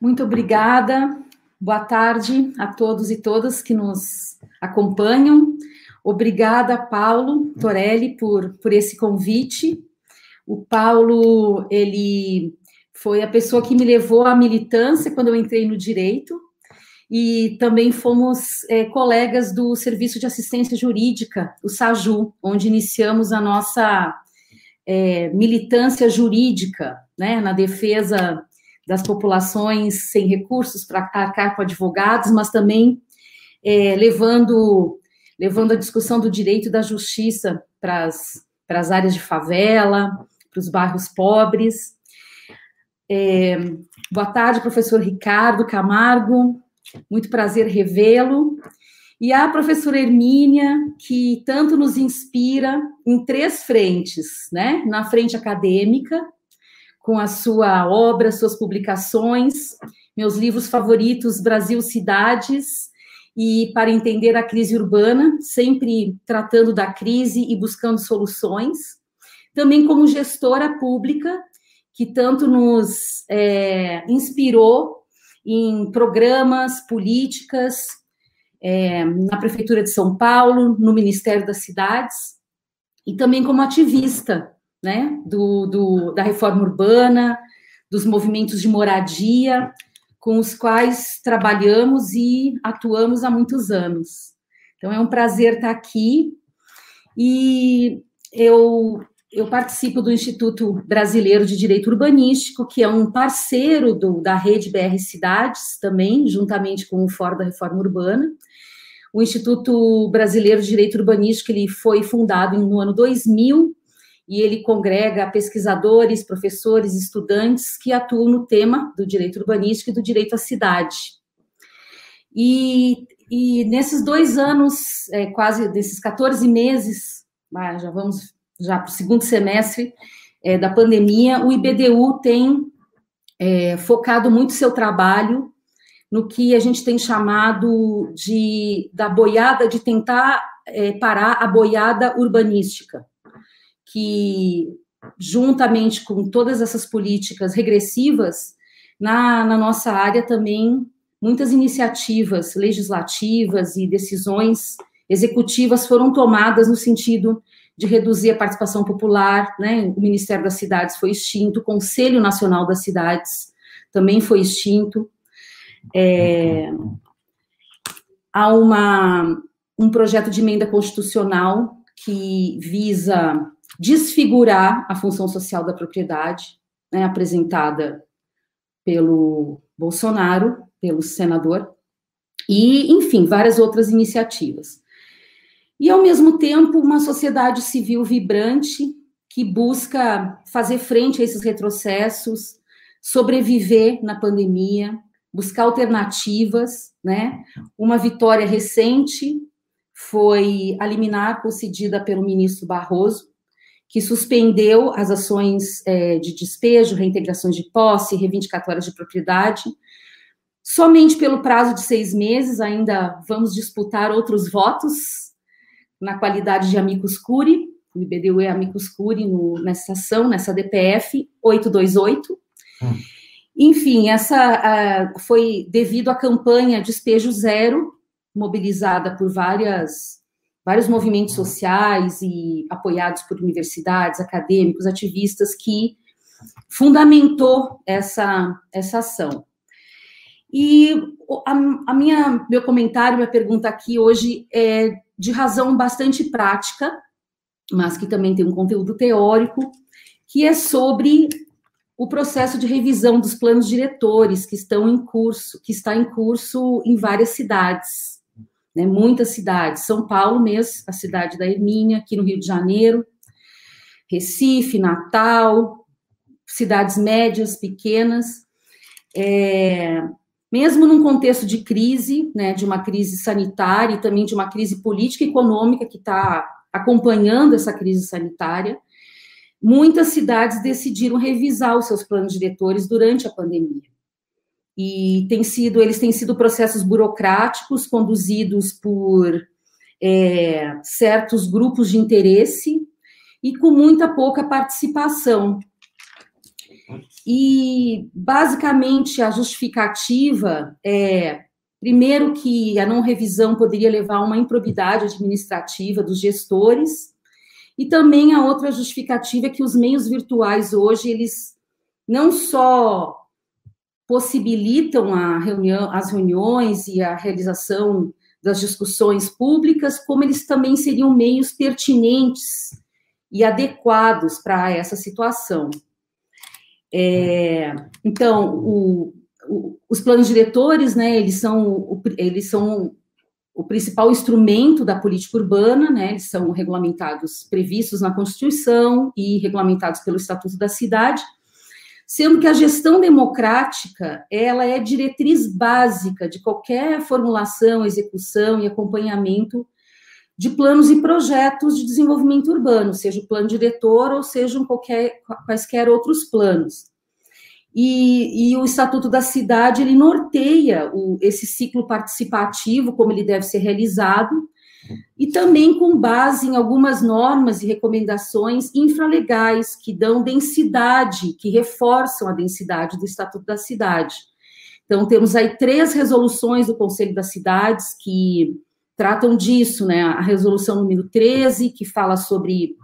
Muito 0.00 0.22
obrigada. 0.22 1.18
Boa 1.60 1.80
tarde 1.80 2.52
a 2.56 2.68
todos 2.68 3.10
e 3.10 3.20
todas 3.20 3.60
que 3.60 3.74
nos 3.74 4.38
acompanham. 4.60 5.56
Obrigada, 6.04 6.78
Paulo 6.78 7.52
Torelli, 7.60 8.16
por, 8.16 8.56
por 8.58 8.72
esse 8.72 8.96
convite. 8.96 9.82
O 10.46 10.64
Paulo, 10.64 11.66
ele 11.68 12.54
foi 12.94 13.22
a 13.22 13.28
pessoa 13.28 13.60
que 13.60 13.74
me 13.74 13.84
levou 13.84 14.24
à 14.24 14.36
militância 14.36 15.10
quando 15.10 15.28
eu 15.28 15.36
entrei 15.36 15.66
no 15.66 15.76
direito, 15.76 16.40
e 17.10 17.56
também 17.58 17.90
fomos 17.90 18.64
é, 18.68 18.84
colegas 18.84 19.52
do 19.52 19.74
Serviço 19.74 20.20
de 20.20 20.26
Assistência 20.26 20.76
Jurídica, 20.76 21.54
o 21.62 21.68
SAJU, 21.68 22.34
onde 22.42 22.68
iniciamos 22.68 23.32
a 23.32 23.40
nossa 23.40 24.14
é, 24.86 25.28
militância 25.30 26.08
jurídica, 26.08 26.98
né, 27.18 27.40
na 27.40 27.52
defesa 27.52 28.44
das 28.88 29.02
populações 29.02 30.10
sem 30.10 30.26
recursos 30.26 30.82
para 30.82 31.10
arcar 31.12 31.54
com 31.54 31.60
advogados, 31.60 32.30
mas 32.30 32.50
também 32.50 33.02
é, 33.62 33.94
levando, 33.94 34.98
levando 35.38 35.72
a 35.72 35.76
discussão 35.76 36.18
do 36.18 36.30
direito 36.30 36.68
e 36.68 36.72
da 36.72 36.80
justiça 36.80 37.62
para 37.78 38.06
as 38.06 38.90
áreas 38.90 39.12
de 39.12 39.20
favela, 39.20 40.26
para 40.50 40.58
os 40.58 40.70
bairros 40.70 41.06
pobres. 41.06 41.98
É, 43.10 43.58
boa 44.10 44.32
tarde, 44.32 44.62
professor 44.62 45.02
Ricardo 45.02 45.66
Camargo, 45.66 46.58
muito 47.10 47.28
prazer 47.28 47.66
revê-lo. 47.66 48.56
E 49.20 49.34
a 49.34 49.48
professora 49.48 50.00
Hermínia, 50.00 50.78
que 50.98 51.42
tanto 51.44 51.76
nos 51.76 51.98
inspira 51.98 52.80
em 53.06 53.22
três 53.22 53.64
frentes, 53.64 54.48
né? 54.50 54.82
Na 54.86 55.04
frente 55.04 55.36
acadêmica, 55.36 56.24
com 57.08 57.18
a 57.18 57.26
sua 57.26 57.88
obra, 57.88 58.30
suas 58.30 58.54
publicações, 58.58 59.78
meus 60.14 60.36
livros 60.36 60.68
favoritos, 60.68 61.40
Brasil 61.40 61.80
Cidades, 61.80 62.90
e 63.34 63.70
para 63.72 63.90
entender 63.90 64.36
a 64.36 64.42
crise 64.42 64.76
urbana, 64.76 65.38
sempre 65.40 66.18
tratando 66.26 66.70
da 66.70 66.92
crise 66.92 67.50
e 67.50 67.56
buscando 67.56 67.98
soluções. 67.98 68.76
Também 69.54 69.86
como 69.86 70.06
gestora 70.06 70.78
pública, 70.78 71.42
que 71.94 72.04
tanto 72.04 72.46
nos 72.46 73.24
é, 73.30 74.04
inspirou 74.06 74.98
em 75.46 75.90
programas, 75.90 76.86
políticas, 76.86 77.86
é, 78.62 79.02
na 79.06 79.38
Prefeitura 79.38 79.82
de 79.82 79.88
São 79.88 80.14
Paulo, 80.14 80.76
no 80.78 80.92
Ministério 80.92 81.46
das 81.46 81.64
Cidades, 81.64 82.36
e 83.06 83.16
também 83.16 83.42
como 83.42 83.62
ativista 83.62 84.57
né, 84.82 85.18
do, 85.26 85.66
do, 85.66 86.12
da 86.12 86.22
reforma 86.22 86.62
urbana, 86.62 87.38
dos 87.90 88.04
movimentos 88.04 88.60
de 88.60 88.68
moradia, 88.68 89.72
com 90.20 90.38
os 90.38 90.54
quais 90.54 91.20
trabalhamos 91.22 92.12
e 92.12 92.54
atuamos 92.62 93.24
há 93.24 93.30
muitos 93.30 93.70
anos. 93.70 94.32
Então, 94.76 94.92
é 94.92 95.00
um 95.00 95.06
prazer 95.06 95.54
estar 95.54 95.70
aqui. 95.70 96.32
E 97.16 98.02
eu 98.32 99.00
eu 99.30 99.46
participo 99.46 100.00
do 100.00 100.10
Instituto 100.10 100.82
Brasileiro 100.86 101.44
de 101.44 101.56
Direito 101.56 101.90
Urbanístico, 101.90 102.66
que 102.66 102.82
é 102.82 102.88
um 102.88 103.12
parceiro 103.12 103.94
do, 103.94 104.22
da 104.22 104.34
rede 104.34 104.70
BR 104.70 104.98
Cidades, 104.98 105.78
também, 105.78 106.26
juntamente 106.26 106.88
com 106.88 107.04
o 107.04 107.10
Fórum 107.10 107.36
da 107.36 107.44
Reforma 107.44 107.78
Urbana. 107.78 108.26
O 109.12 109.22
Instituto 109.22 110.08
Brasileiro 110.10 110.62
de 110.62 110.68
Direito 110.68 110.98
Urbanístico 110.98 111.52
ele 111.52 111.68
foi 111.68 112.02
fundado 112.02 112.58
no 112.58 112.80
ano 112.80 112.94
2000 112.94 113.76
e 114.28 114.42
ele 114.42 114.62
congrega 114.62 115.30
pesquisadores, 115.30 116.22
professores, 116.22 116.94
estudantes 116.94 117.78
que 117.78 117.92
atuam 117.92 118.28
no 118.28 118.46
tema 118.46 118.92
do 118.96 119.06
direito 119.06 119.38
urbanístico 119.40 119.90
e 119.90 119.94
do 119.94 120.02
direito 120.02 120.34
à 120.34 120.38
cidade. 120.38 120.96
E, 122.34 123.06
e 123.30 123.64
nesses 123.64 124.04
dois 124.04 124.36
anos, 124.36 125.08
é, 125.12 125.26
quase 125.26 125.68
desses 125.72 125.98
14 125.98 126.46
meses, 126.46 127.24
ah, 127.56 127.78
já 127.78 127.90
vamos 127.90 128.34
já 128.60 128.78
para 128.78 128.88
o 128.88 128.92
segundo 128.92 129.22
semestre 129.22 129.94
é, 130.44 130.58
da 130.58 130.70
pandemia, 130.70 131.44
o 131.44 131.52
IBDU 131.52 132.20
tem 132.20 132.66
é, 133.38 133.76
focado 133.76 134.30
muito 134.30 134.52
seu 134.52 134.72
trabalho 134.72 135.52
no 136.10 136.26
que 136.26 136.54
a 136.54 136.58
gente 136.58 136.84
tem 136.84 136.98
chamado 136.98 138.12
de 138.14 138.90
da 138.92 139.08
boiada, 139.08 139.68
de 139.68 139.78
tentar 139.78 140.42
é, 140.66 140.92
parar 140.92 141.34
a 141.34 141.46
boiada 141.46 142.18
urbanística, 142.18 143.04
que 143.92 144.68
juntamente 145.18 146.04
com 146.04 146.28
todas 146.28 146.60
essas 146.60 146.84
políticas 146.84 147.54
regressivas, 147.54 148.54
na, 148.98 149.44
na 149.44 149.56
nossa 149.56 149.92
área 149.92 150.26
também 150.26 150.86
muitas 151.20 151.52
iniciativas 151.52 152.54
legislativas 152.54 153.76
e 153.76 153.86
decisões 153.86 154.76
executivas 155.08 155.86
foram 155.86 156.12
tomadas 156.12 156.68
no 156.68 156.76
sentido 156.76 157.42
de 157.76 157.86
reduzir 157.86 158.30
a 158.30 158.36
participação 158.36 158.84
popular, 158.84 159.54
né? 159.58 159.92
O 159.96 160.00
Ministério 160.00 160.44
das 160.44 160.54
Cidades 160.54 160.96
foi 160.96 161.12
extinto, 161.12 161.60
o 161.60 161.62
Conselho 161.62 162.20
Nacional 162.20 162.66
das 162.66 162.82
Cidades 162.82 163.52
também 163.92 164.20
foi 164.20 164.40
extinto. 164.40 165.08
É, 165.94 166.70
há 168.32 168.52
uma, 168.52 169.40
um 169.78 169.90
projeto 169.90 170.28
de 170.28 170.40
emenda 170.40 170.66
constitucional 170.66 171.76
que 172.04 172.58
visa 172.60 173.50
desfigurar 173.78 174.86
a 174.90 174.94
função 174.94 175.28
social 175.28 175.64
da 175.64 175.72
propriedade, 175.72 176.58
né, 176.92 177.04
apresentada 177.04 178.04
pelo 178.84 179.62
Bolsonaro, 179.76 180.62
pelo 180.80 181.02
senador, 181.02 181.74
e, 182.48 182.90
enfim, 182.92 183.26
várias 183.26 183.58
outras 183.58 183.90
iniciativas 183.90 184.82
e, 185.80 185.88
ao 185.88 186.02
mesmo 186.02 186.38
tempo, 186.38 186.78
uma 186.78 186.98
sociedade 186.98 187.62
civil 187.62 188.04
vibrante 188.04 188.94
que 189.30 189.44
busca 189.44 190.42
fazer 190.50 190.78
frente 190.78 191.20
a 191.20 191.24
esses 191.24 191.42
retrocessos, 191.42 192.58
sobreviver 193.00 194.02
na 194.02 194.18
pandemia, 194.18 194.98
buscar 195.32 195.64
alternativas, 195.64 196.92
né? 197.04 197.44
Uma 197.76 197.96
vitória 197.96 198.46
recente 198.46 199.40
foi 199.94 200.76
a 200.80 200.86
liminar 200.86 201.42
concedida 201.42 202.02
pelo 202.02 202.24
ministro 202.24 202.66
Barroso, 202.66 203.28
que 203.88 204.00
suspendeu 204.00 204.92
as 204.92 205.10
ações 205.10 205.82
é, 205.86 206.18
de 206.18 206.34
despejo, 206.34 206.94
reintegrações 206.94 207.56
de 207.56 207.70
posse, 207.70 208.16
reivindicatórias 208.16 208.84
de 208.84 208.94
propriedade, 208.94 209.64
somente 210.62 211.16
pelo 211.16 211.40
prazo 211.40 211.74
de 211.74 211.82
seis 211.82 212.12
meses, 212.12 212.60
ainda 212.60 213.20
vamos 213.26 213.54
disputar 213.54 214.10
outros 214.10 214.50
votos 214.50 215.32
na 216.00 216.18
qualidade 216.18 216.70
de 216.70 216.76
amicus 216.76 217.18
curi, 217.18 217.66
o 217.94 218.02
IBDU 218.02 218.40
é 218.40 218.48
amicus 218.48 218.88
curi 218.88 219.26
no, 219.26 219.54
nessa 219.62 219.92
ação, 219.92 220.28
nessa 220.28 220.52
DPF 220.52 221.28
828. 221.42 222.38
Hum. 222.82 222.94
Enfim, 223.56 224.08
essa 224.08 225.12
foi 225.26 225.66
devido 225.68 226.10
à 226.10 226.14
campanha 226.14 226.80
Despejo 226.80 227.32
Zero, 227.32 227.92
mobilizada 228.34 229.16
por 229.16 229.32
várias, 229.32 230.17
vários 230.68 230.86
movimentos 230.86 231.34
sociais 231.34 232.20
e 232.20 232.66
apoiados 232.68 233.22
por 233.22 233.40
universidades, 233.40 234.20
acadêmicos, 234.20 234.84
ativistas, 234.84 235.54
que 235.54 235.96
fundamentou 236.68 237.80
essa, 237.86 238.54
essa 238.70 238.98
ação. 238.98 239.46
E 240.52 240.92
a, 241.46 241.52
a 241.86 241.94
minha, 241.94 242.46
meu 242.50 242.62
comentário, 242.62 243.16
minha 243.16 243.30
pergunta 243.30 243.66
aqui 243.66 243.98
hoje 243.98 244.46
é 244.52 244.92
de 245.18 245.30
razão 245.32 245.74
bastante 245.74 246.24
prática, 246.24 246.94
mas 247.72 247.96
que 247.96 248.06
também 248.06 248.34
tem 248.34 248.44
um 248.44 248.54
conteúdo 248.54 248.94
teórico, 248.94 249.72
que 250.26 250.46
é 250.46 250.52
sobre 250.52 251.30
o 251.96 252.06
processo 252.06 252.58
de 252.58 252.66
revisão 252.66 253.18
dos 253.18 253.34
planos 253.34 253.66
diretores 253.66 254.44
que 254.44 254.54
estão 254.54 254.86
em 254.86 255.02
curso, 255.02 255.58
que 255.64 255.72
está 255.72 255.96
em 255.96 256.04
curso 256.04 256.82
em 256.84 256.94
várias 256.94 257.30
cidades, 257.30 258.17
né, 258.78 258.86
muitas 258.86 259.30
cidades, 259.30 259.86
São 259.86 260.06
Paulo 260.06 260.38
mesmo, 260.40 260.84
a 260.86 260.92
cidade 260.92 261.36
da 261.36 261.44
Hermínia, 261.44 261.98
aqui 261.98 262.16
no 262.16 262.22
Rio 262.22 262.38
de 262.38 262.46
Janeiro, 262.46 263.04
Recife, 264.08 264.78
Natal, 264.78 265.84
cidades 266.46 266.96
médias, 266.96 267.56
pequenas, 267.56 268.46
é, 269.16 270.00
mesmo 270.50 270.86
num 270.86 271.02
contexto 271.02 271.44
de 271.44 271.64
crise, 271.64 272.30
né, 272.36 272.54
de 272.54 272.64
uma 272.64 272.78
crise 272.78 273.18
sanitária 273.18 273.96
e 273.96 274.00
também 274.00 274.24
de 274.24 274.32
uma 274.32 274.48
crise 274.48 274.80
política 274.80 275.24
e 275.24 275.28
econômica 275.28 275.84
que 275.84 275.98
está 275.98 276.48
acompanhando 276.72 277.56
essa 277.56 277.72
crise 277.72 278.06
sanitária, 278.06 278.78
muitas 279.60 280.08
cidades 280.08 280.62
decidiram 280.62 281.16
revisar 281.16 281.76
os 281.76 281.88
seus 281.88 282.04
planos 282.04 282.32
diretores 282.32 282.86
durante 282.86 283.26
a 283.26 283.30
pandemia. 283.30 283.82
E 284.78 285.26
tem 285.28 285.42
sido, 285.42 285.82
eles 285.82 285.98
têm 285.98 286.12
sido 286.12 286.36
processos 286.36 286.84
burocráticos 286.84 287.84
conduzidos 287.88 288.72
por 288.72 289.42
é, 290.00 290.78
certos 290.84 291.50
grupos 291.50 291.90
de 291.90 291.98
interesse 291.98 292.80
e 293.42 293.56
com 293.56 293.72
muita 293.72 294.06
pouca 294.14 294.44
participação. 294.44 295.58
E, 297.26 298.08
basicamente, 298.14 299.20
a 299.20 299.32
justificativa 299.32 300.76
é, 300.86 301.44
primeiro, 301.80 302.32
que 302.34 302.78
a 302.78 302.86
não 302.86 303.00
revisão 303.00 303.56
poderia 303.56 303.90
levar 303.90 304.16
a 304.16 304.24
uma 304.24 304.36
improbidade 304.36 305.04
administrativa 305.04 306.02
dos 306.02 306.20
gestores, 306.20 307.14
e 307.76 307.86
também 307.86 308.32
a 308.32 308.44
outra 308.44 308.72
justificativa 308.72 309.46
é 309.46 309.50
que 309.50 309.62
os 309.62 309.74
meios 309.74 310.08
virtuais 310.08 310.72
hoje, 310.72 311.10
eles 311.10 311.56
não 312.06 312.32
só 312.32 313.17
possibilitam 314.08 315.12
a 315.12 315.38
reunião, 315.38 315.92
as 315.92 316.10
reuniões 316.10 316.88
e 316.88 317.02
a 317.02 317.14
realização 317.14 318.12
das 318.42 318.58
discussões 318.58 319.28
públicas, 319.28 319.98
como 319.98 320.24
eles 320.24 320.46
também 320.46 320.76
seriam 320.76 321.14
meios 321.14 321.52
pertinentes 321.52 322.70
e 323.30 323.44
adequados 323.44 324.38
para 324.38 324.70
essa 324.70 324.96
situação. 324.96 325.68
É, 326.90 327.74
então, 328.02 328.56
o, 328.56 329.14
o, 329.46 329.78
os 329.90 330.00
planos 330.00 330.26
diretores, 330.26 330.96
né, 330.96 331.18
eles 331.18 331.38
são, 331.38 332.00
eles 332.16 332.48
são 332.48 332.96
o 333.54 333.64
principal 333.64 334.10
instrumento 334.10 334.86
da 334.86 334.98
política 334.98 335.36
urbana, 335.36 335.90
né, 335.90 336.10
eles 336.10 336.30
são 336.30 336.50
regulamentados, 336.50 337.44
previstos 337.50 338.00
na 338.00 338.14
Constituição 338.14 339.12
e 339.14 339.36
regulamentados 339.38 340.00
pelo 340.00 340.16
Estatuto 340.16 340.56
da 340.56 340.68
Cidade, 340.68 341.22
sendo 342.08 342.40
que 342.40 342.46
a 342.46 342.54
gestão 342.54 342.98
democrática, 342.98 344.24
ela 344.30 344.64
é 344.64 344.78
diretriz 344.78 345.46
básica 345.46 346.26
de 346.26 346.40
qualquer 346.40 347.02
formulação, 347.02 347.84
execução 347.84 348.58
e 348.58 348.66
acompanhamento 348.66 349.66
de 350.36 350.48
planos 350.48 350.88
e 350.88 351.02
projetos 351.02 351.76
de 351.76 351.84
desenvolvimento 351.84 352.50
urbano, 352.50 352.94
seja 352.94 353.20
o 353.20 353.26
plano 353.26 353.46
diretor 353.46 354.10
ou 354.12 354.22
sejam 354.22 354.64
qualquer, 354.64 355.20
quaisquer 355.44 355.86
outros 355.90 356.24
planos. 356.24 356.86
E, 357.74 358.52
e, 358.52 358.56
o 358.56 358.64
Estatuto 358.64 359.10
da 359.10 359.20
Cidade, 359.20 359.82
ele 359.82 359.94
norteia 359.94 360.90
o, 360.94 361.18
esse 361.20 361.46
ciclo 361.46 361.86
participativo, 361.86 362.94
como 362.94 363.12
ele 363.12 363.22
deve 363.22 363.44
ser 363.44 363.58
realizado, 363.58 364.48
e 365.18 365.26
também 365.28 365.78
com 365.78 365.98
base 365.98 366.46
em 366.46 366.56
algumas 366.56 367.02
normas 367.02 367.62
e 367.62 367.66
recomendações 367.66 368.74
infralegais 368.74 369.76
que 369.76 369.92
dão 369.92 370.22
densidade, 370.22 371.34
que 371.34 371.50
reforçam 371.50 372.28
a 372.28 372.32
densidade 372.32 372.98
do 372.98 373.04
Estatuto 373.04 373.44
da 373.44 373.56
Cidade. 373.56 374.16
Então, 374.84 375.06
temos 375.06 375.36
aí 375.36 375.56
três 375.56 375.92
resoluções 375.92 376.66
do 376.66 376.76
Conselho 376.76 377.14
das 377.14 377.30
Cidades 377.30 377.94
que 378.02 378.58
tratam 378.96 379.36
disso, 379.36 379.86
né? 379.86 380.02
A 380.02 380.20
resolução 380.20 380.76
número 380.76 381.08
13, 381.08 381.70
que 381.70 381.84
fala 381.84 382.16
sobre 382.16 382.76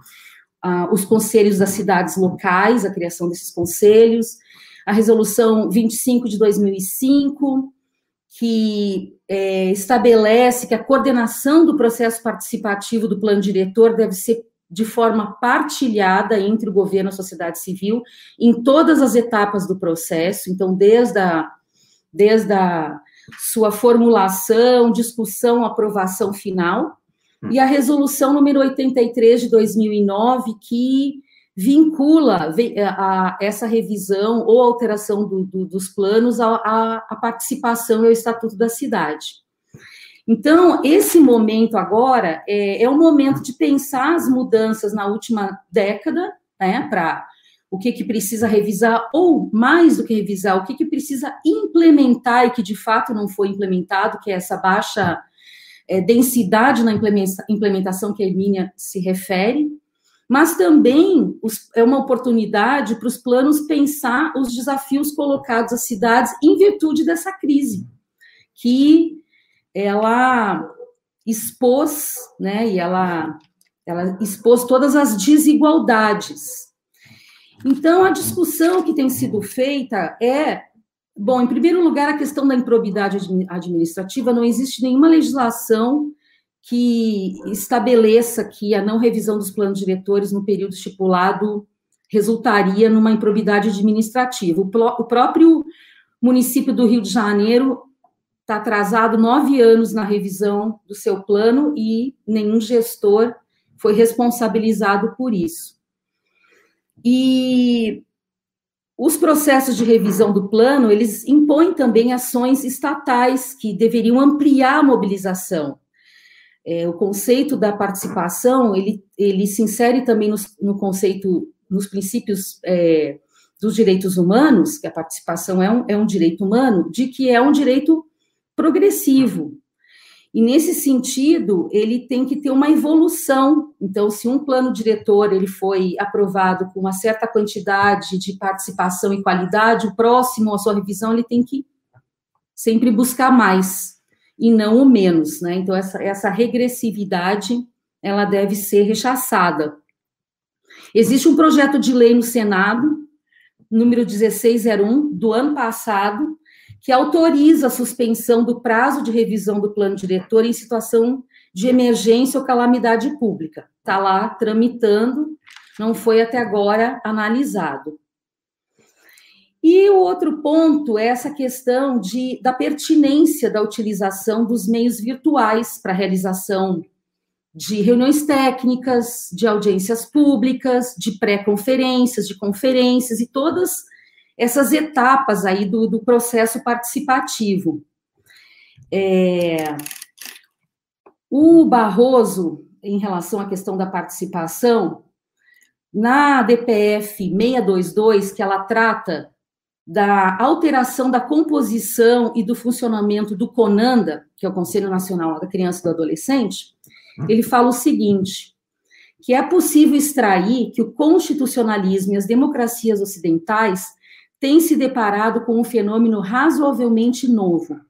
uh, 0.65 0.93
os 0.93 1.05
conselhos 1.05 1.59
das 1.59 1.71
cidades 1.71 2.17
locais, 2.17 2.85
a 2.85 2.93
criação 2.93 3.29
desses 3.29 3.51
conselhos, 3.51 4.39
a 4.87 4.93
resolução 4.93 5.69
25 5.71 6.29
de 6.29 6.39
2005, 6.39 7.74
que 8.39 9.17
é, 9.29 9.71
estabelece 9.71 10.67
que 10.67 10.75
a 10.75 10.83
coordenação 10.83 11.65
do 11.65 11.77
processo 11.77 12.23
participativo 12.23 13.07
do 13.07 13.19
plano 13.21 13.41
diretor 13.41 13.95
deve 13.95 14.13
ser 14.13 14.45
de 14.69 14.85
forma 14.85 15.33
partilhada 15.41 16.39
entre 16.39 16.69
o 16.69 16.73
governo 16.73 17.11
e 17.11 17.13
a 17.13 17.17
sociedade 17.17 17.61
civil 17.61 18.03
em 18.39 18.63
todas 18.63 19.01
as 19.01 19.15
etapas 19.15 19.69
do 19.69 19.79
processo, 19.79 20.51
então, 20.51 20.75
desde 20.75 21.19
a, 21.19 21.49
desde 22.13 22.53
a 22.53 22.99
sua 23.39 23.71
formulação, 23.71 24.91
discussão, 24.91 25.65
aprovação 25.65 26.33
final, 26.33 26.97
e 27.51 27.59
a 27.59 27.67
resolução 27.67 28.33
número 28.33 28.59
83 28.59 29.43
de 29.43 29.51
2009, 29.51 30.55
que 30.61 31.23
vincula 31.57 32.53
a, 32.97 33.39
essa 33.41 33.67
revisão 33.67 34.45
ou 34.45 34.61
alteração 34.61 35.27
do, 35.27 35.45
do, 35.45 35.65
dos 35.65 35.89
planos 35.89 36.41
à, 36.41 37.17
participação 37.21 38.03
e 38.03 38.07
ao 38.07 38.13
estatuto 38.13 38.57
da 38.57 38.69
cidade. 38.69 39.45
Então, 40.27 40.83
esse 40.83 41.21
momento 41.21 41.77
agora 41.77 42.43
é, 42.49 42.83
é 42.83 42.89
o 42.89 42.97
momento 42.97 43.43
de 43.43 43.53
pensar 43.53 44.15
as 44.15 44.29
mudanças 44.29 44.95
na 44.95 45.07
última 45.07 45.61
década, 45.71 46.33
né, 46.59 46.89
para 46.89 47.27
o 47.71 47.79
que, 47.79 47.93
que 47.93 48.05
precisa 48.05 48.47
revisar, 48.47 49.11
ou 49.13 49.51
mais 49.53 49.99
do 49.99 50.05
que 50.05 50.15
revisar, 50.15 50.57
o 50.57 50.65
que, 50.65 50.75
que 50.75 50.87
precisa 50.87 51.35
implementar 51.45 52.47
e 52.47 52.51
que 52.51 52.63
de 52.63 52.75
fato 52.75 53.13
não 53.13 53.29
foi 53.29 53.49
implementado, 53.49 54.19
que 54.21 54.31
é 54.31 54.35
essa 54.35 54.57
baixa 54.57 55.21
é, 55.89 56.01
densidade 56.01 56.83
na 56.83 56.93
implementação 56.93 58.15
que 58.15 58.23
a 58.23 58.27
Hermínia 58.27 58.73
se 58.77 59.01
refere, 59.01 59.69
mas 60.29 60.57
também 60.57 61.39
os, 61.43 61.69
é 61.75 61.85
uma 61.85 61.99
oportunidade 61.99 62.97
para 62.97 63.09
os 63.09 63.17
planos 63.17 63.61
pensar 63.63 64.33
os 64.37 64.55
desafios 64.55 65.13
colocados 65.13 65.73
às 65.73 65.87
cidades 65.87 66.33
em 66.43 66.57
virtude 66.57 67.05
dessa 67.05 67.33
crise, 67.33 67.87
que 68.55 69.19
ela 69.75 70.71
expôs, 71.27 72.15
né, 72.39 72.69
e 72.69 72.79
ela, 72.79 73.39
ela 73.87 74.19
expôs 74.21 74.65
todas 74.65 74.95
as 74.95 75.17
desigualdades. 75.17 76.65
Então, 77.65 78.05
a 78.05 78.11
discussão 78.11 78.83
que 78.83 78.95
tem 78.95 79.09
sido 79.09 79.41
feita 79.41 80.17
é, 80.23 80.63
bom, 81.17 81.41
em 81.41 81.47
primeiro 81.47 81.83
lugar, 81.83 82.09
a 82.09 82.19
questão 82.19 82.47
da 82.47 82.55
improbidade 82.55 83.19
administrativa, 83.49 84.33
não 84.33 84.45
existe 84.45 84.83
nenhuma 84.83 85.09
legislação 85.09 86.14
que 86.67 87.35
estabeleça 87.51 88.43
que 88.43 88.75
a 88.75 88.83
não 88.83 88.99
revisão 88.99 89.37
dos 89.37 89.51
planos 89.51 89.79
diretores 89.79 90.33
no 90.33 90.45
período 90.45 90.73
estipulado 90.73 91.67
resultaria 92.09 92.89
numa 92.89 93.13
improbidade 93.13 93.69
administrativa. 93.69 94.61
O, 94.61 94.65
o 94.65 95.05
próprio 95.05 95.65
município 96.21 96.75
do 96.75 96.87
Rio 96.87 97.03
de 97.03 97.11
Janeiro 97.11 97.83
está 98.41 98.57
atrasado 98.57 99.19
nove 99.19 99.61
anos 99.61 99.93
na 99.93 100.05
revisão 100.05 100.81
do 100.87 100.95
seu 100.95 101.23
plano 101.23 101.75
e 101.77 102.15
nenhum 102.27 102.61
gestor 102.61 103.35
foi 103.77 103.93
responsabilizado 103.93 105.15
por 105.17 105.35
isso. 105.35 105.75
E 107.05 108.03
os 108.97 109.19
processos 109.19 109.77
de 109.77 109.85
revisão 109.85 110.33
do 110.33 110.49
plano, 110.49 110.91
eles 110.91 111.27
impõem 111.27 111.75
também 111.75 112.13
ações 112.15 112.65
estatais 112.65 113.53
que 113.55 113.75
deveriam 113.75 114.19
ampliar 114.19 114.79
a 114.79 114.83
mobilização 114.83 115.79
é, 116.67 116.89
o 116.89 116.95
conceito 116.95 117.57
da 117.57 117.73
participação, 117.73 118.75
ele, 118.75 119.05
ele 119.19 119.47
se 119.47 119.63
insere 119.63 120.05
também 120.05 120.31
no, 120.31 120.37
no 120.61 120.79
conceito, 120.79 121.47
nos 121.69 121.87
princípios 121.87 122.59
é, 122.65 123.19
dos 123.61 123.75
direitos 123.75 124.17
humanos, 124.17 124.79
que 124.79 124.87
a 124.87 124.91
participação 124.91 125.63
é 125.63 125.71
um, 125.71 125.85
é 125.89 125.97
um 125.97 126.07
direito 126.07 126.45
humano, 126.45 126.91
de 126.91 127.09
que 127.09 127.29
é 127.29 127.41
um 127.41 127.53
direito 127.53 128.05
progressivo. 128.57 129.59
E 130.33 130.43
nesse 130.43 130.75
sentido, 130.75 131.69
ele 131.71 132.09
tem 132.09 132.25
que 132.25 132.37
ter 132.37 132.51
uma 132.51 132.69
evolução. 132.69 133.73
Então, 133.81 134.11
se 134.11 134.27
um 134.27 134.41
plano 134.41 134.73
diretor 134.73 135.33
ele 135.33 135.47
foi 135.47 135.95
aprovado 135.99 136.67
com 136.73 136.81
uma 136.81 136.93
certa 136.93 137.29
quantidade 137.29 138.19
de 138.19 138.37
participação 138.37 139.13
e 139.13 139.23
qualidade, 139.23 139.87
o 139.87 139.95
próximo, 139.95 140.53
a 140.53 140.59
sua 140.59 140.75
revisão, 140.75 141.13
ele 141.13 141.23
tem 141.23 141.45
que 141.45 141.65
sempre 142.53 142.91
buscar 142.91 143.31
mais 143.31 143.94
e 144.39 144.53
não 144.53 144.83
o 144.83 144.85
menos, 144.85 145.41
né? 145.41 145.55
Então, 145.55 145.75
essa, 145.75 146.03
essa 146.03 146.31
regressividade, 146.31 147.57
ela 148.03 148.25
deve 148.25 148.55
ser 148.55 148.83
rechaçada. 148.83 149.77
Existe 150.95 151.29
um 151.29 151.37
projeto 151.37 151.79
de 151.79 151.93
lei 151.93 152.15
no 152.15 152.23
Senado, 152.23 153.05
número 153.71 154.05
1601, 154.05 155.13
do 155.13 155.33
ano 155.33 155.55
passado, 155.55 156.39
que 156.81 156.93
autoriza 156.93 157.69
a 157.69 157.71
suspensão 157.71 158.45
do 158.45 158.61
prazo 158.61 159.03
de 159.03 159.11
revisão 159.11 159.59
do 159.59 159.73
plano 159.73 159.97
diretor 159.97 160.45
em 160.45 160.53
situação 160.53 161.25
de 161.53 161.67
emergência 161.67 162.39
ou 162.39 162.47
calamidade 162.47 163.19
pública. 163.19 163.69
Está 163.79 163.99
lá 163.99 164.29
tramitando, 164.29 165.39
não 165.79 165.95
foi 165.95 166.21
até 166.21 166.39
agora 166.39 167.01
analisado. 167.05 167.99
E 169.67 169.89
o 169.89 169.97
outro 169.97 170.43
ponto 170.43 170.99
é 170.99 171.07
essa 171.07 171.33
questão 171.33 171.99
de, 171.99 172.39
da 172.43 172.53
pertinência 172.53 173.51
da 173.51 173.63
utilização 173.63 174.45
dos 174.45 174.69
meios 174.69 175.01
virtuais 175.01 175.81
para 175.83 175.91
a 175.91 175.97
realização 175.97 176.85
de 177.55 177.81
reuniões 177.81 178.27
técnicas, 178.27 179.31
de 179.33 179.47
audiências 179.47 180.05
públicas, 180.05 180.95
de 180.99 181.13
pré-conferências, 181.13 182.29
de 182.29 182.37
conferências 182.37 183.21
e 183.21 183.27
todas 183.27 183.85
essas 184.37 184.71
etapas 184.71 185.47
aí 185.47 185.65
do, 185.65 185.87
do 185.87 186.05
processo 186.05 186.63
participativo. 186.63 187.83
É, 188.93 189.79
o 191.31 191.65
Barroso, 191.65 192.69
em 192.83 192.99
relação 192.99 193.41
à 193.41 193.49
questão 193.49 193.79
da 193.79 193.87
participação, 193.87 195.05
na 195.91 196.43
DPF 196.43 197.17
622, 197.17 198.31
que 198.31 198.43
ela 198.43 198.65
trata 198.65 199.33
da 199.87 200.39
alteração 200.41 201.11
da 201.11 201.21
composição 201.21 202.33
e 202.35 202.43
do 202.43 202.55
funcionamento 202.55 203.37
do 203.37 203.49
CONANDA, 203.49 204.25
que 204.37 204.47
é 204.47 204.49
o 204.49 204.55
Conselho 204.55 204.89
Nacional 204.89 205.39
da 205.39 205.47
Criança 205.47 205.81
e 205.81 205.83
do 205.85 205.91
Adolescente, 205.91 206.75
ele 207.29 207.43
fala 207.43 207.69
o 207.69 207.73
seguinte, 207.73 208.55
que 209.23 209.35
é 209.35 209.43
possível 209.43 209.97
extrair 209.97 210.71
que 210.73 210.83
o 210.83 210.93
constitucionalismo 210.93 212.15
e 212.15 212.17
as 212.17 212.27
democracias 212.27 213.01
ocidentais 213.01 213.87
têm 214.41 214.61
se 214.61 214.77
deparado 214.77 215.45
com 215.45 215.59
um 215.59 215.65
fenômeno 215.65 216.21
razoavelmente 216.21 217.27
novo. 217.29 217.81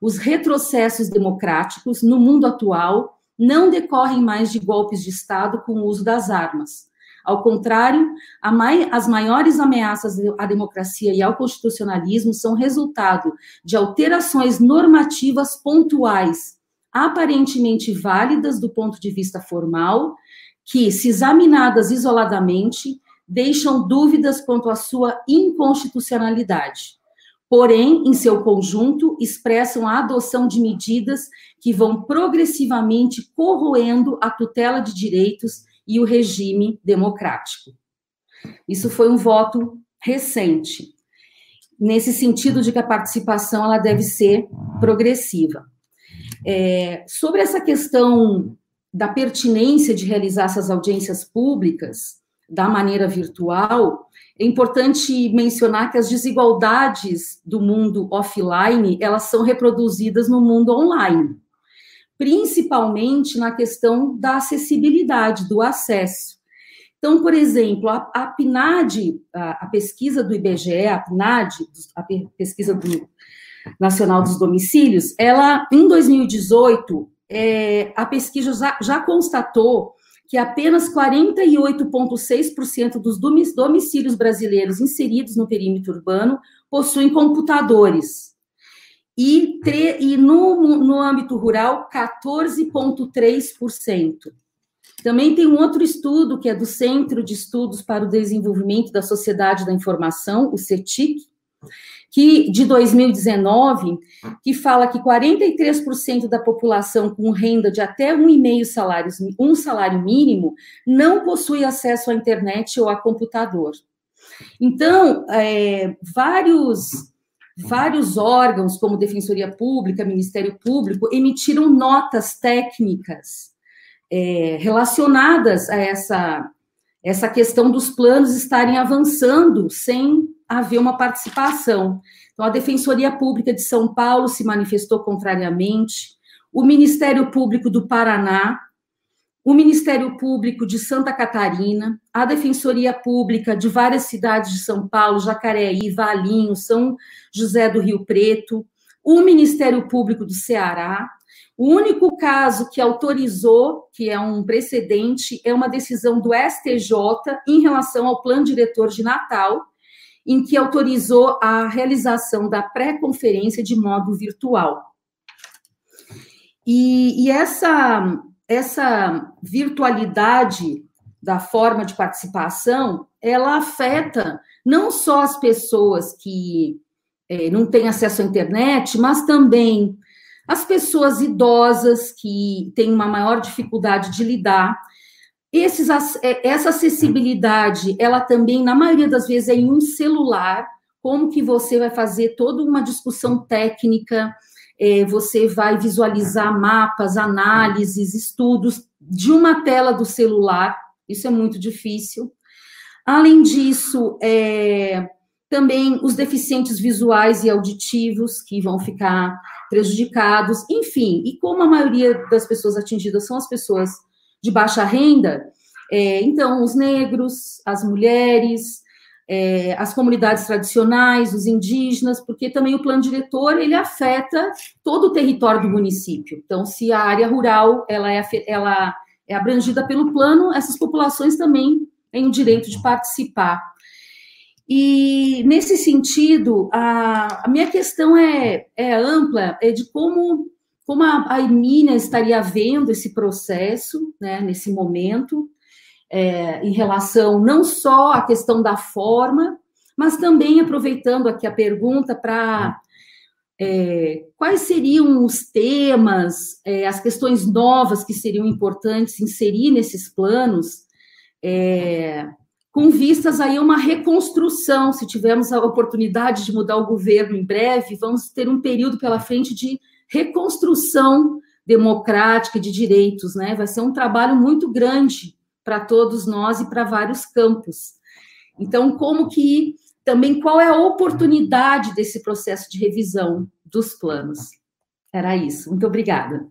Os 0.00 0.18
retrocessos 0.18 1.08
democráticos 1.08 2.02
no 2.02 2.18
mundo 2.18 2.46
atual 2.46 3.20
não 3.38 3.70
decorrem 3.70 4.20
mais 4.20 4.52
de 4.52 4.58
golpes 4.58 5.02
de 5.02 5.10
Estado 5.10 5.62
com 5.62 5.74
o 5.74 5.84
uso 5.84 6.04
das 6.04 6.28
armas. 6.28 6.90
Ao 7.24 7.42
contrário, 7.42 8.14
mai 8.52 8.88
as 8.90 9.06
maiores 9.06 9.60
ameaças 9.60 10.16
à 10.38 10.46
democracia 10.46 11.14
e 11.14 11.22
ao 11.22 11.36
constitucionalismo 11.36 12.34
são 12.34 12.54
resultado 12.54 13.32
de 13.64 13.76
alterações 13.76 14.58
normativas 14.58 15.56
pontuais, 15.56 16.58
aparentemente 16.92 17.92
válidas 17.92 18.60
do 18.60 18.68
ponto 18.68 19.00
de 19.00 19.10
vista 19.10 19.40
formal, 19.40 20.16
que, 20.64 20.90
se 20.90 21.08
examinadas 21.08 21.90
isoladamente, 21.90 23.00
deixam 23.26 23.86
dúvidas 23.86 24.40
quanto 24.40 24.68
à 24.68 24.76
sua 24.76 25.20
inconstitucionalidade. 25.28 27.00
Porém, 27.48 28.02
em 28.06 28.14
seu 28.14 28.42
conjunto, 28.42 29.16
expressam 29.20 29.86
a 29.86 29.98
adoção 29.98 30.48
de 30.48 30.58
medidas 30.58 31.28
que 31.60 31.72
vão 31.72 32.02
progressivamente 32.02 33.30
corroendo 33.36 34.18
a 34.22 34.30
tutela 34.30 34.80
de 34.80 34.94
direitos 34.94 35.64
e 35.92 36.00
o 36.00 36.04
regime 36.04 36.80
democrático. 36.82 37.70
Isso 38.66 38.88
foi 38.88 39.10
um 39.10 39.16
voto 39.16 39.78
recente, 40.00 40.94
nesse 41.78 42.12
sentido 42.12 42.62
de 42.62 42.72
que 42.72 42.78
a 42.78 42.86
participação 42.86 43.64
ela 43.64 43.78
deve 43.78 44.02
ser 44.02 44.48
progressiva. 44.80 45.66
É, 46.46 47.04
sobre 47.06 47.40
essa 47.40 47.60
questão 47.60 48.56
da 48.92 49.08
pertinência 49.08 49.94
de 49.94 50.06
realizar 50.06 50.44
essas 50.44 50.70
audiências 50.70 51.24
públicas 51.24 52.20
da 52.48 52.68
maneira 52.68 53.06
virtual, 53.06 54.08
é 54.38 54.44
importante 54.44 55.28
mencionar 55.30 55.90
que 55.90 55.98
as 55.98 56.08
desigualdades 56.08 57.40
do 57.44 57.60
mundo 57.60 58.08
offline, 58.10 58.98
elas 59.00 59.24
são 59.24 59.42
reproduzidas 59.42 60.28
no 60.28 60.40
mundo 60.40 60.72
online, 60.72 61.36
principalmente 62.22 63.36
na 63.36 63.50
questão 63.50 64.16
da 64.16 64.36
acessibilidade, 64.36 65.48
do 65.48 65.60
acesso. 65.60 66.36
Então, 66.96 67.20
por 67.20 67.34
exemplo, 67.34 67.88
a, 67.88 68.08
a 68.14 68.28
PNAD, 68.28 69.20
a, 69.34 69.64
a, 69.64 69.66
pesquisa 69.66 70.22
do 70.22 70.32
IBGE, 70.32 70.86
a 70.86 71.00
PNAD, 71.00 71.56
a 71.96 72.04
pesquisa 72.38 72.74
do 72.74 73.08
Nacional 73.80 74.22
dos 74.22 74.38
Domicílios, 74.38 75.16
ela, 75.18 75.66
em 75.72 75.88
2018, 75.88 77.10
é, 77.28 77.92
a 77.96 78.06
pesquisa 78.06 78.52
já, 78.52 78.78
já 78.80 79.00
constatou 79.00 79.96
que 80.28 80.36
apenas 80.36 80.94
48,6% 80.94 83.00
dos 83.00 83.18
domicílios 83.18 84.14
brasileiros 84.14 84.80
inseridos 84.80 85.34
no 85.34 85.48
perímetro 85.48 85.92
urbano 85.92 86.38
possuem 86.70 87.12
computadores. 87.12 88.31
E, 89.16 89.60
e 90.00 90.16
no, 90.16 90.78
no 90.78 91.00
âmbito 91.00 91.36
rural, 91.36 91.88
14,3%. 91.92 94.32
Também 95.02 95.34
tem 95.34 95.46
um 95.46 95.58
outro 95.58 95.82
estudo, 95.82 96.38
que 96.38 96.48
é 96.48 96.54
do 96.54 96.64
Centro 96.64 97.22
de 97.22 97.34
Estudos 97.34 97.82
para 97.82 98.04
o 98.04 98.08
Desenvolvimento 98.08 98.92
da 98.92 99.02
Sociedade 99.02 99.66
da 99.66 99.72
Informação, 99.72 100.52
o 100.52 100.58
CETIC, 100.58 101.26
que 102.10 102.50
de 102.50 102.64
2019, 102.66 103.98
que 104.42 104.52
fala 104.52 104.86
que 104.86 104.98
43% 104.98 106.28
da 106.28 106.38
população 106.38 107.14
com 107.14 107.30
renda 107.30 107.70
de 107.70 107.80
até 107.80 108.14
um 108.14 108.28
e 108.28 108.38
meio 108.38 108.66
salários, 108.66 109.16
um 109.38 109.54
salário 109.54 110.02
mínimo, 110.02 110.54
não 110.86 111.24
possui 111.24 111.64
acesso 111.64 112.10
à 112.10 112.14
internet 112.14 112.78
ou 112.78 112.88
a 112.88 112.96
computador. 112.96 113.72
Então, 114.60 115.24
é, 115.30 115.96
vários 116.14 117.11
vários 117.62 118.16
órgãos, 118.16 118.76
como 118.76 118.96
Defensoria 118.96 119.50
Pública, 119.50 120.04
Ministério 120.04 120.58
Público, 120.58 121.08
emitiram 121.12 121.70
notas 121.70 122.38
técnicas 122.38 123.52
é, 124.10 124.58
relacionadas 124.60 125.70
a 125.70 125.76
essa, 125.76 126.50
essa 127.02 127.28
questão 127.28 127.70
dos 127.70 127.90
planos 127.90 128.34
estarem 128.34 128.76
avançando 128.76 129.70
sem 129.70 130.28
haver 130.48 130.78
uma 130.78 130.96
participação. 130.96 132.00
Então, 132.32 132.44
a 132.44 132.50
Defensoria 132.50 133.10
Pública 133.10 133.52
de 133.52 133.62
São 133.62 133.94
Paulo 133.94 134.28
se 134.28 134.44
manifestou 134.44 135.00
contrariamente, 135.00 136.16
o 136.52 136.62
Ministério 136.62 137.30
Público 137.30 137.70
do 137.70 137.86
Paraná, 137.86 138.60
o 139.44 139.54
Ministério 139.54 140.16
Público 140.16 140.66
de 140.66 140.78
Santa 140.78 141.12
Catarina, 141.12 142.00
a 142.12 142.24
Defensoria 142.24 142.92
Pública 142.92 143.56
de 143.56 143.68
várias 143.68 144.04
cidades 144.04 144.52
de 144.52 144.58
São 144.58 144.86
Paulo, 144.88 145.18
Jacareí, 145.18 145.90
Valinho, 145.90 146.54
São 146.54 146.96
José 147.34 147.68
do 147.68 147.80
Rio 147.80 148.04
Preto, 148.04 148.64
o 149.02 149.20
Ministério 149.22 149.88
Público 149.88 150.24
do 150.24 150.32
Ceará. 150.32 151.08
O 151.56 151.68
único 151.68 152.16
caso 152.16 152.70
que 152.70 152.80
autorizou, 152.80 153.88
que 153.92 154.08
é 154.08 154.18
um 154.18 154.44
precedente, 154.44 155.40
é 155.44 155.52
uma 155.52 155.68
decisão 155.68 156.20
do 156.20 156.30
STJ 156.32 156.94
em 157.48 157.60
relação 157.60 158.06
ao 158.06 158.22
plano 158.22 158.44
diretor 158.44 158.88
de 158.88 159.02
Natal, 159.02 159.60
em 160.24 160.44
que 160.44 160.56
autorizou 160.56 161.38
a 161.42 161.66
realização 161.66 162.48
da 162.48 162.62
pré-conferência 162.62 163.62
de 163.62 163.74
modo 163.74 164.16
virtual. 164.16 164.82
E, 166.64 167.24
e, 167.26 167.30
essa, 167.30 168.18
essa 168.52 169.32
virtualidade 169.42 170.84
da 171.22 171.38
forma 171.38 171.84
de 171.84 171.94
participação, 171.94 173.06
ela 173.20 173.56
afeta 173.56 174.40
não 174.64 174.90
só 174.90 175.22
as 175.22 175.38
pessoas 175.38 176.14
que 176.20 176.80
é, 177.28 177.48
não 177.50 177.66
têm 177.66 177.88
acesso 177.88 178.22
à 178.22 178.24
internet, 178.24 178.98
mas 178.98 179.24
também 179.24 179.96
as 180.46 180.64
pessoas 180.64 181.20
idosas 181.20 182.12
que 182.12 182.72
têm 182.74 182.92
uma 182.92 183.06
maior 183.06 183.40
dificuldade 183.40 184.10
de 184.10 184.24
lidar. 184.24 184.78
Esses, 185.52 185.88
é, 186.22 186.46
essa 186.46 186.70
acessibilidade, 186.70 187.96
ela 187.98 188.20
também, 188.20 188.62
na 188.62 188.74
maioria 188.74 189.08
das 189.08 189.28
vezes, 189.28 189.48
é 189.48 189.54
em 189.54 189.70
um 189.70 189.80
celular, 189.80 190.66
como 191.00 191.30
que 191.30 191.42
você 191.42 191.78
vai 191.78 191.90
fazer 191.90 192.34
toda 192.36 192.62
uma 192.62 192.82
discussão 192.82 193.38
técnica, 193.38 194.34
é, 194.84 195.04
você 195.04 195.46
vai 195.46 195.78
visualizar 195.78 196.58
mapas, 196.58 197.16
análises, 197.16 198.14
estudos 198.14 198.82
de 199.00 199.30
uma 199.30 199.62
tela 199.62 199.92
do 199.92 200.04
celular, 200.04 200.76
isso 201.08 201.24
é 201.28 201.30
muito 201.30 201.56
difícil. 201.56 202.32
Além 203.06 203.44
disso, 203.44 204.18
é, 204.20 205.08
também 205.48 206.00
os 206.02 206.16
deficientes 206.16 206.80
visuais 206.80 207.44
e 207.44 207.50
auditivos 207.50 208.42
que 208.42 208.60
vão 208.60 208.80
ficar 208.80 209.40
prejudicados, 209.70 210.64
enfim, 210.68 211.22
e 211.24 211.38
como 211.38 211.62
a 211.62 211.68
maioria 211.68 212.20
das 212.28 212.44
pessoas 212.44 212.76
atingidas 212.76 213.24
são 213.24 213.36
as 213.36 213.48
pessoas 213.48 213.90
de 214.42 214.50
baixa 214.50 214.82
renda, 214.82 215.44
é, 215.92 216.22
então, 216.22 216.64
os 216.64 216.74
negros, 216.74 217.62
as 217.64 217.84
mulheres, 217.84 218.80
é, 219.28 219.74
as 219.74 219.94
comunidades 219.94 220.46
tradicionais, 220.46 221.32
os 221.32 221.46
indígenas, 221.46 222.20
porque 222.20 222.50
também 222.50 222.74
o 222.74 222.82
plano 222.82 223.02
diretor 223.02 223.58
ele 223.58 223.74
afeta 223.74 224.50
todo 224.82 225.04
o 225.08 225.12
território 225.12 225.62
do 225.62 225.70
município. 225.70 226.42
Então, 226.44 226.66
se 226.66 226.92
a 226.92 227.00
área 227.00 227.28
rural 227.28 227.86
ela 227.88 228.12
é, 228.12 228.22
ela 228.46 228.94
é 229.28 229.34
abrangida 229.34 229.86
pelo 229.86 230.12
plano, 230.12 230.52
essas 230.52 230.78
populações 230.78 231.36
também 231.36 231.88
têm 232.10 232.26
o 232.26 232.30
direito 232.30 232.70
de 232.70 232.82
participar. 232.82 233.62
E 234.68 235.42
nesse 235.44 235.76
sentido, 235.76 236.68
a, 236.72 237.46
a 237.46 237.48
minha 237.48 237.70
questão 237.70 238.16
é, 238.16 238.66
é 238.76 238.94
ampla, 238.94 239.58
é 239.60 239.70
de 239.70 239.90
como 239.90 240.50
como 240.84 241.04
a, 241.04 241.26
a 241.28 241.40
Emília 241.40 241.94
estaria 241.94 242.42
vendo 242.42 242.90
esse 242.90 243.14
processo, 243.14 244.12
né, 244.20 244.40
nesse 244.40 244.72
momento, 244.72 245.48
é, 246.12 246.62
em 246.62 246.72
relação 246.72 247.40
não 247.40 247.64
só 247.64 248.12
à 248.12 248.22
questão 248.22 248.62
da 248.62 248.76
forma, 248.76 249.58
mas 249.96 250.18
também 250.18 250.60
aproveitando 250.60 251.26
aqui 251.26 251.46
a 251.46 251.52
pergunta 251.52 252.14
para 252.14 252.78
é, 253.58 254.26
quais 254.36 254.60
seriam 254.62 255.24
os 255.24 255.50
temas, 255.50 256.60
é, 256.66 256.86
as 256.86 257.00
questões 257.00 257.50
novas 257.50 258.04
que 258.04 258.12
seriam 258.12 258.46
importantes 258.46 259.20
inserir 259.20 259.70
nesses 259.70 260.06
planos, 260.14 260.82
é, 261.42 262.28
com 262.70 262.90
vistas 262.90 263.40
aí 263.40 263.56
a 263.56 263.62
uma 263.62 263.78
reconstrução. 263.78 264.92
Se 264.92 265.06
tivermos 265.06 265.50
a 265.50 265.64
oportunidade 265.64 266.44
de 266.44 266.52
mudar 266.52 266.76
o 266.76 266.86
governo 266.86 267.36
em 267.36 267.44
breve, 267.44 267.96
vamos 267.96 268.28
ter 268.28 268.48
um 268.50 268.60
período 268.60 268.98
pela 268.98 269.18
frente 269.18 269.54
de 269.54 269.80
reconstrução 270.08 271.40
democrática 271.66 272.60
de 272.60 272.70
direitos, 272.70 273.34
né? 273.34 273.54
Vai 273.54 273.66
ser 273.66 273.80
um 273.80 273.92
trabalho 273.92 274.36
muito 274.36 274.70
grande 274.70 275.36
para 275.64 275.80
todos 275.80 276.26
nós 276.26 276.60
e 276.60 276.68
para 276.68 276.84
vários 276.84 277.26
campos. 277.26 277.94
Então, 278.58 278.96
como 278.96 279.28
que 279.28 279.76
também 280.04 280.40
qual 280.40 280.60
é 280.60 280.66
a 280.66 280.76
oportunidade 280.76 281.94
desse 281.94 282.22
processo 282.22 282.70
de 282.70 282.78
revisão 282.78 283.48
dos 283.64 283.94
planos? 283.94 284.38
Era 285.12 285.36
isso. 285.36 285.70
Muito 285.70 285.86
obrigada. 285.86 286.46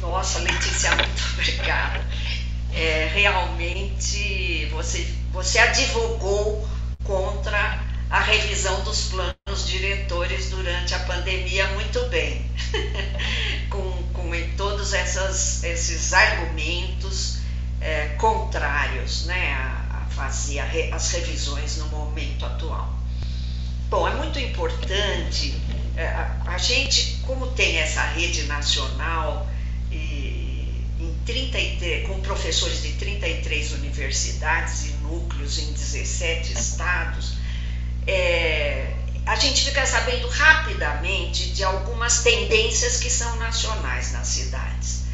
Nossa, 0.00 0.38
Letícia, 0.40 0.90
muito 0.96 1.22
obrigada. 1.34 2.04
É, 2.74 3.06
realmente, 3.06 4.66
você, 4.66 5.06
você 5.32 5.58
advogou 5.58 6.66
contra 7.04 7.84
a 8.10 8.20
revisão 8.20 8.82
dos 8.84 9.10
planos 9.10 9.35
diretores 9.64 10.50
durante 10.50 10.94
a 10.94 10.98
pandemia 11.00 11.68
muito 11.68 12.04
bem, 12.08 12.44
com, 13.70 14.02
com 14.12 14.30
todos 14.56 14.92
essas, 14.92 15.62
esses 15.62 16.12
argumentos 16.12 17.38
é, 17.80 18.08
contrários 18.18 19.26
né, 19.26 19.52
a, 19.52 20.02
a 20.02 20.10
fazer 20.10 20.58
a, 20.58 20.96
as 20.96 21.10
revisões 21.12 21.76
no 21.76 21.86
momento 21.86 22.44
atual. 22.44 22.92
Bom, 23.88 24.08
é 24.08 24.14
muito 24.14 24.38
importante, 24.40 25.54
é, 25.96 26.06
a, 26.06 26.36
a 26.46 26.58
gente, 26.58 27.18
como 27.24 27.46
tem 27.48 27.78
essa 27.78 28.02
rede 28.02 28.42
nacional, 28.44 29.48
e, 29.92 30.84
em 30.98 31.14
33, 31.24 32.06
com 32.08 32.20
professores 32.20 32.82
de 32.82 32.92
33 32.94 33.72
universidades 33.74 34.86
e 34.86 34.92
núcleos 35.02 35.58
em 35.58 35.72
17 35.72 36.52
estados, 36.52 37.34
é, 38.06 38.92
a 39.26 39.34
gente 39.34 39.64
fica 39.64 39.84
sabendo 39.84 40.28
rapidamente 40.28 41.50
de 41.50 41.64
algumas 41.64 42.22
tendências 42.22 42.98
que 42.98 43.10
são 43.10 43.34
nacionais 43.36 44.12
nas 44.12 44.28
cidades. 44.28 45.06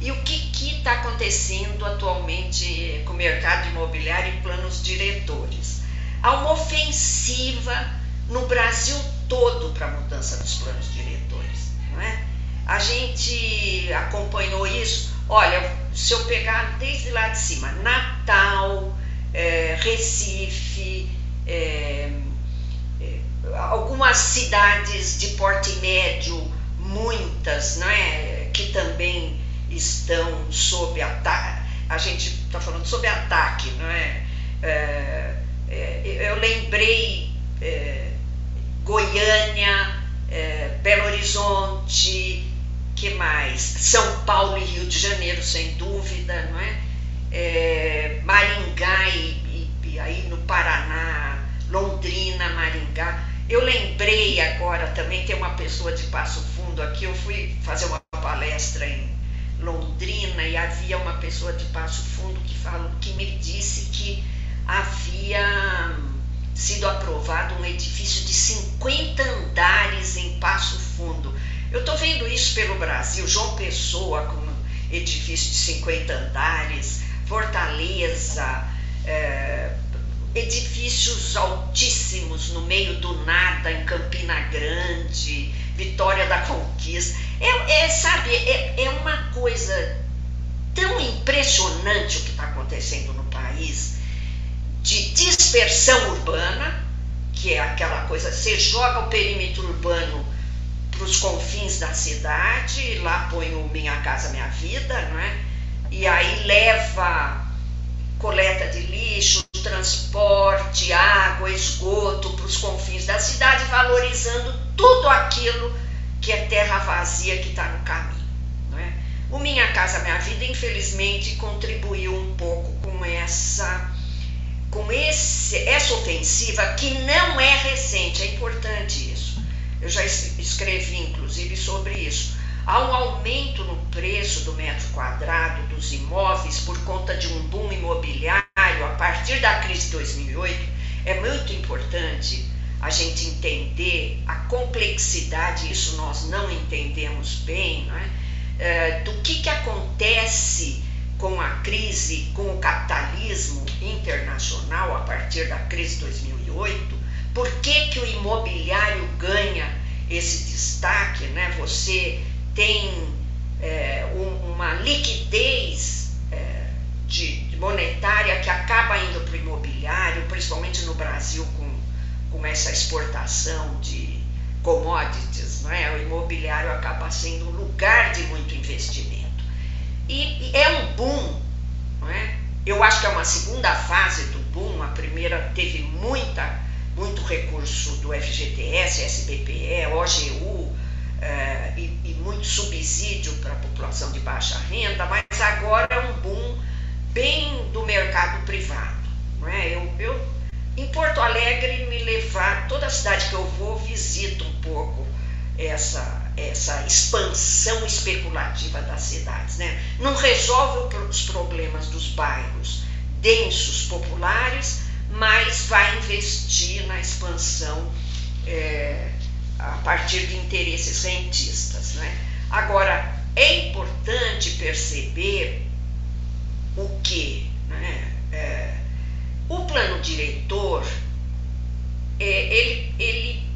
E 0.00 0.10
o 0.10 0.22
que 0.22 0.76
está 0.78 0.92
acontecendo 0.92 1.84
atualmente 1.84 3.02
com 3.04 3.12
o 3.12 3.16
mercado 3.16 3.68
imobiliário 3.68 4.32
e 4.32 4.40
planos 4.40 4.82
diretores? 4.82 5.82
Há 6.22 6.36
uma 6.36 6.52
ofensiva 6.52 7.92
no 8.28 8.46
Brasil 8.46 8.96
todo 9.28 9.74
para 9.74 9.86
a 9.86 9.90
mudança 9.90 10.38
dos 10.38 10.54
planos 10.54 10.90
diretores. 10.94 11.72
Não 11.92 12.00
é? 12.00 12.24
A 12.66 12.78
gente 12.78 13.92
acompanhou 13.92 14.66
isso. 14.66 15.14
Olha, 15.28 15.76
se 15.92 16.14
eu 16.14 16.24
pegar 16.24 16.78
desde 16.78 17.10
lá 17.10 17.28
de 17.28 17.38
cima, 17.38 17.70
Natal, 17.82 18.96
é, 19.34 19.76
Recife, 19.78 21.10
é, 21.46 22.10
algumas 23.98 24.16
cidades 24.16 25.18
de 25.18 25.26
porte 25.30 25.72
médio, 25.80 26.40
muitas, 26.78 27.78
né, 27.78 28.48
que 28.52 28.70
também 28.72 29.40
estão 29.68 30.52
sob 30.52 31.02
ataque. 31.02 31.62
A 31.88 31.98
gente 31.98 32.28
está 32.28 32.60
falando 32.60 32.86
sobre 32.86 33.08
ataque, 33.08 33.68
não 33.72 33.90
é? 33.90 34.22
é, 34.62 35.34
é 35.68 36.30
eu 36.30 36.36
lembrei 36.36 37.32
é, 37.60 38.12
Goiânia, 38.84 39.96
é, 40.30 40.78
Belo 40.80 41.06
Horizonte, 41.06 42.48
que 42.94 43.10
mais? 43.14 43.60
São 43.60 44.20
Paulo 44.24 44.58
e 44.58 44.64
Rio 44.64 44.86
de 44.86 44.96
Janeiro, 44.96 45.42
sem 45.42 45.72
dúvida, 45.74 46.40
não 46.52 46.60
é? 46.60 46.76
é 47.32 48.20
Maringá 48.24 49.08
e, 49.08 49.68
e, 49.82 49.88
e 49.88 49.98
aí 49.98 50.28
no 50.28 50.36
Paraná, 50.38 51.44
Londrina, 51.68 52.48
Maringá. 52.50 53.27
Eu 53.48 53.64
lembrei 53.64 54.38
agora 54.40 54.88
também, 54.88 55.24
tem 55.24 55.34
uma 55.34 55.54
pessoa 55.54 55.90
de 55.92 56.02
Passo 56.08 56.40
Fundo 56.40 56.82
aqui, 56.82 57.04
eu 57.04 57.14
fui 57.14 57.56
fazer 57.62 57.86
uma 57.86 57.98
palestra 58.20 58.86
em 58.86 59.10
Londrina 59.60 60.42
e 60.42 60.54
havia 60.54 60.98
uma 60.98 61.14
pessoa 61.14 61.54
de 61.54 61.64
Passo 61.66 62.02
Fundo 62.02 62.38
que, 62.40 62.54
falou, 62.54 62.90
que 63.00 63.14
me 63.14 63.38
disse 63.38 63.86
que 63.86 64.22
havia 64.66 65.96
sido 66.54 66.86
aprovado 66.86 67.54
um 67.54 67.64
edifício 67.64 68.26
de 68.26 68.34
50 68.34 69.22
andares 69.22 70.18
em 70.18 70.38
Passo 70.38 70.78
Fundo. 70.78 71.34
Eu 71.72 71.80
estou 71.80 71.96
vendo 71.96 72.28
isso 72.28 72.54
pelo 72.54 72.74
Brasil, 72.74 73.26
João 73.26 73.56
Pessoa 73.56 74.26
com 74.26 74.36
um 74.36 74.56
edifício 74.90 75.50
de 75.50 75.56
50 75.56 76.12
andares, 76.12 77.00
Fortaleza, 77.24 78.68
é, 79.06 79.70
edifícios 80.38 81.36
altíssimos 81.36 82.50
no 82.50 82.62
meio 82.62 82.96
do 82.96 83.24
nada, 83.24 83.70
em 83.70 83.84
Campina 83.84 84.40
Grande, 84.48 85.52
Vitória 85.76 86.26
da 86.26 86.40
Conquista. 86.40 87.18
É, 87.40 87.84
é 87.84 87.88
sabe, 87.88 88.34
é, 88.34 88.82
é 88.84 88.90
uma 88.90 89.30
coisa 89.32 89.98
tão 90.74 91.00
impressionante 91.00 92.18
o 92.18 92.22
que 92.22 92.30
está 92.30 92.44
acontecendo 92.44 93.12
no 93.12 93.24
país 93.24 93.98
de 94.82 95.10
dispersão 95.10 96.12
urbana, 96.12 96.84
que 97.32 97.54
é 97.54 97.60
aquela 97.60 98.02
coisa, 98.02 98.32
você 98.32 98.58
joga 98.58 99.00
o 99.00 99.08
perímetro 99.08 99.66
urbano 99.66 100.24
para 100.90 101.04
os 101.04 101.18
confins 101.18 101.78
da 101.78 101.92
cidade, 101.94 102.98
lá 102.98 103.28
põe 103.30 103.54
o 103.54 103.68
Minha 103.68 103.96
Casa 104.02 104.30
Minha 104.30 104.48
Vida, 104.48 105.00
não 105.12 105.20
é? 105.20 105.38
E 105.90 106.06
aí 106.06 106.44
leva 106.44 107.46
coleta 108.18 108.66
de 108.68 108.80
lixo, 108.80 109.47
transporte, 109.62 110.92
água, 110.92 111.50
esgoto 111.50 112.30
para 112.30 112.44
os 112.44 112.56
confins 112.56 113.06
da 113.06 113.18
cidade, 113.18 113.64
valorizando 113.64 114.54
tudo 114.76 115.08
aquilo 115.08 115.74
que 116.20 116.32
é 116.32 116.46
terra 116.46 116.78
vazia 116.78 117.38
que 117.38 117.50
está 117.50 117.64
no 117.68 117.84
caminho. 117.84 118.28
Não 118.70 118.78
é? 118.78 118.92
O 119.30 119.38
Minha 119.38 119.72
Casa 119.72 120.00
Minha 120.00 120.18
Vida, 120.18 120.44
infelizmente, 120.44 121.36
contribuiu 121.36 122.14
um 122.14 122.34
pouco 122.34 122.72
com 122.82 123.04
essa 123.04 123.90
com 124.70 124.92
esse, 124.92 125.56
essa 125.66 125.94
ofensiva 125.94 126.74
que 126.74 126.90
não 126.90 127.40
é 127.40 127.56
recente, 127.56 128.22
é 128.22 128.34
importante 128.34 129.12
isso. 129.12 129.42
Eu 129.80 129.88
já 129.88 130.04
escrevi, 130.04 130.98
inclusive, 130.98 131.56
sobre 131.56 131.94
isso. 131.94 132.36
Há 132.66 132.80
um 132.80 132.94
aumento 132.94 133.64
no 133.64 133.76
preço 133.86 134.44
do 134.44 134.52
metro 134.52 134.88
quadrado 134.88 135.62
dos 135.68 135.92
imóveis 135.92 136.60
por 136.60 136.78
conta 136.84 137.16
de 137.16 137.28
um 137.28 137.48
boom 137.48 137.72
imobiliário 137.72 138.47
partir 138.98 139.40
da 139.40 139.60
crise 139.60 139.86
de 139.86 139.92
2008. 139.92 140.78
É 141.06 141.20
muito 141.20 141.52
importante 141.52 142.44
a 142.80 142.90
gente 142.90 143.28
entender 143.28 144.22
a 144.26 144.34
complexidade, 144.36 145.72
isso 145.72 145.96
nós 145.96 146.28
não 146.28 146.50
entendemos 146.50 147.36
bem, 147.46 147.86
não 147.86 147.96
é? 147.96 148.10
É, 148.60 149.00
do 149.02 149.12
que, 149.22 149.40
que 149.40 149.48
acontece 149.48 150.82
com 151.16 151.40
a 151.40 151.48
crise, 151.60 152.30
com 152.34 152.54
o 152.54 152.58
capitalismo 152.58 153.64
internacional 153.80 154.96
a 154.96 155.00
partir 155.00 155.48
da 155.48 155.58
crise 155.58 155.96
de 155.96 156.00
2008, 156.02 156.98
por 157.34 157.50
que, 157.60 157.88
que 157.88 158.00
o 158.00 158.06
imobiliário 158.06 159.06
ganha 159.18 159.72
esse 160.10 160.50
destaque, 160.50 161.24
né? 161.28 161.54
Você 161.58 162.20
tem 162.54 163.08
é, 163.60 164.06
um, 164.14 164.52
uma 164.52 164.74
liquidez 164.74 166.12
é, 166.32 166.70
de, 167.06 167.47
monetária 167.58 168.40
que 168.40 168.50
acaba 168.50 168.96
indo 168.98 169.20
para 169.20 169.32
o 169.32 169.36
imobiliário, 169.36 170.22
principalmente 170.26 170.82
no 170.82 170.94
Brasil 170.94 171.46
com, 171.56 171.70
com 172.30 172.46
essa 172.46 172.70
exportação 172.70 173.80
de 173.80 174.18
commodities, 174.62 175.62
não 175.62 175.72
é? 175.72 175.94
o 175.96 176.02
imobiliário 176.02 176.70
acaba 176.72 177.10
sendo 177.10 177.48
um 177.48 177.52
lugar 177.52 178.12
de 178.12 178.22
muito 178.24 178.54
investimento. 178.54 179.44
E, 180.08 180.50
e 180.50 180.56
é 180.56 180.68
um 180.80 180.92
boom, 180.94 181.40
não 182.00 182.10
é? 182.10 182.36
eu 182.66 182.82
acho 182.82 183.00
que 183.00 183.06
é 183.06 183.10
uma 183.10 183.24
segunda 183.24 183.74
fase 183.74 184.24
do 184.26 184.38
boom, 184.52 184.82
a 184.82 184.88
primeira 184.88 185.52
teve 185.54 185.82
muita, 185.82 186.60
muito 186.96 187.22
recurso 187.24 187.96
do 187.96 188.12
FGTS, 188.12 189.02
SBPE, 189.02 189.86
OGU, 189.92 190.76
é, 191.20 191.72
e, 191.76 191.98
e, 192.04 192.14
muito 192.22 192.44
subsídio 192.44 193.32
para 193.36 193.52
a 193.52 193.56
população 193.56 194.12
de 194.12 194.20
baixa 194.20 194.56
renda, 194.70 195.04
mas 195.06 195.24
agora 195.40 195.88
é 195.90 195.98
um 195.98 196.12
boom 196.20 196.47
bem 197.18 197.68
do 197.72 197.84
mercado 197.84 198.44
privado. 198.46 198.96
Não 199.40 199.48
é? 199.48 199.74
eu, 199.74 199.92
eu, 199.98 200.28
em 200.76 200.86
Porto 200.88 201.20
Alegre, 201.20 201.86
me 201.86 201.98
levar, 202.04 202.68
toda 202.68 202.88
cidade 202.88 203.28
que 203.28 203.34
eu 203.34 203.44
vou, 203.58 203.76
visito 203.76 204.44
um 204.44 204.60
pouco 204.60 205.04
essa, 205.58 206.32
essa 206.36 206.86
expansão 206.86 207.84
especulativa 207.84 208.80
das 208.82 209.00
cidades. 209.00 209.56
Né? 209.56 209.82
Não 209.98 210.14
resolve 210.14 210.96
os 210.96 211.22
problemas 211.22 211.88
dos 211.88 212.10
bairros 212.10 212.84
densos, 213.20 213.86
populares, 213.86 214.82
mas 215.10 215.62
vai 215.62 215.98
investir 215.98 216.86
na 216.86 217.00
expansão. 217.00 217.90
É, 218.46 219.10
a 219.58 219.72
partir 219.78 220.24
de 220.28 220.36
interesses 220.36 221.02
rentistas. 221.02 221.94
Né? 221.94 222.16
Agora, 222.48 223.12
é 223.34 223.68
importante 223.68 224.50
perceber 224.50 225.67
o 226.78 227.00
que 227.02 227.50
né? 227.68 228.12
é, 228.32 228.74
o 229.48 229.64
plano 229.64 230.00
diretor, 230.00 230.86
é, 232.20 232.24
ele, 232.24 232.94
ele 232.98 233.48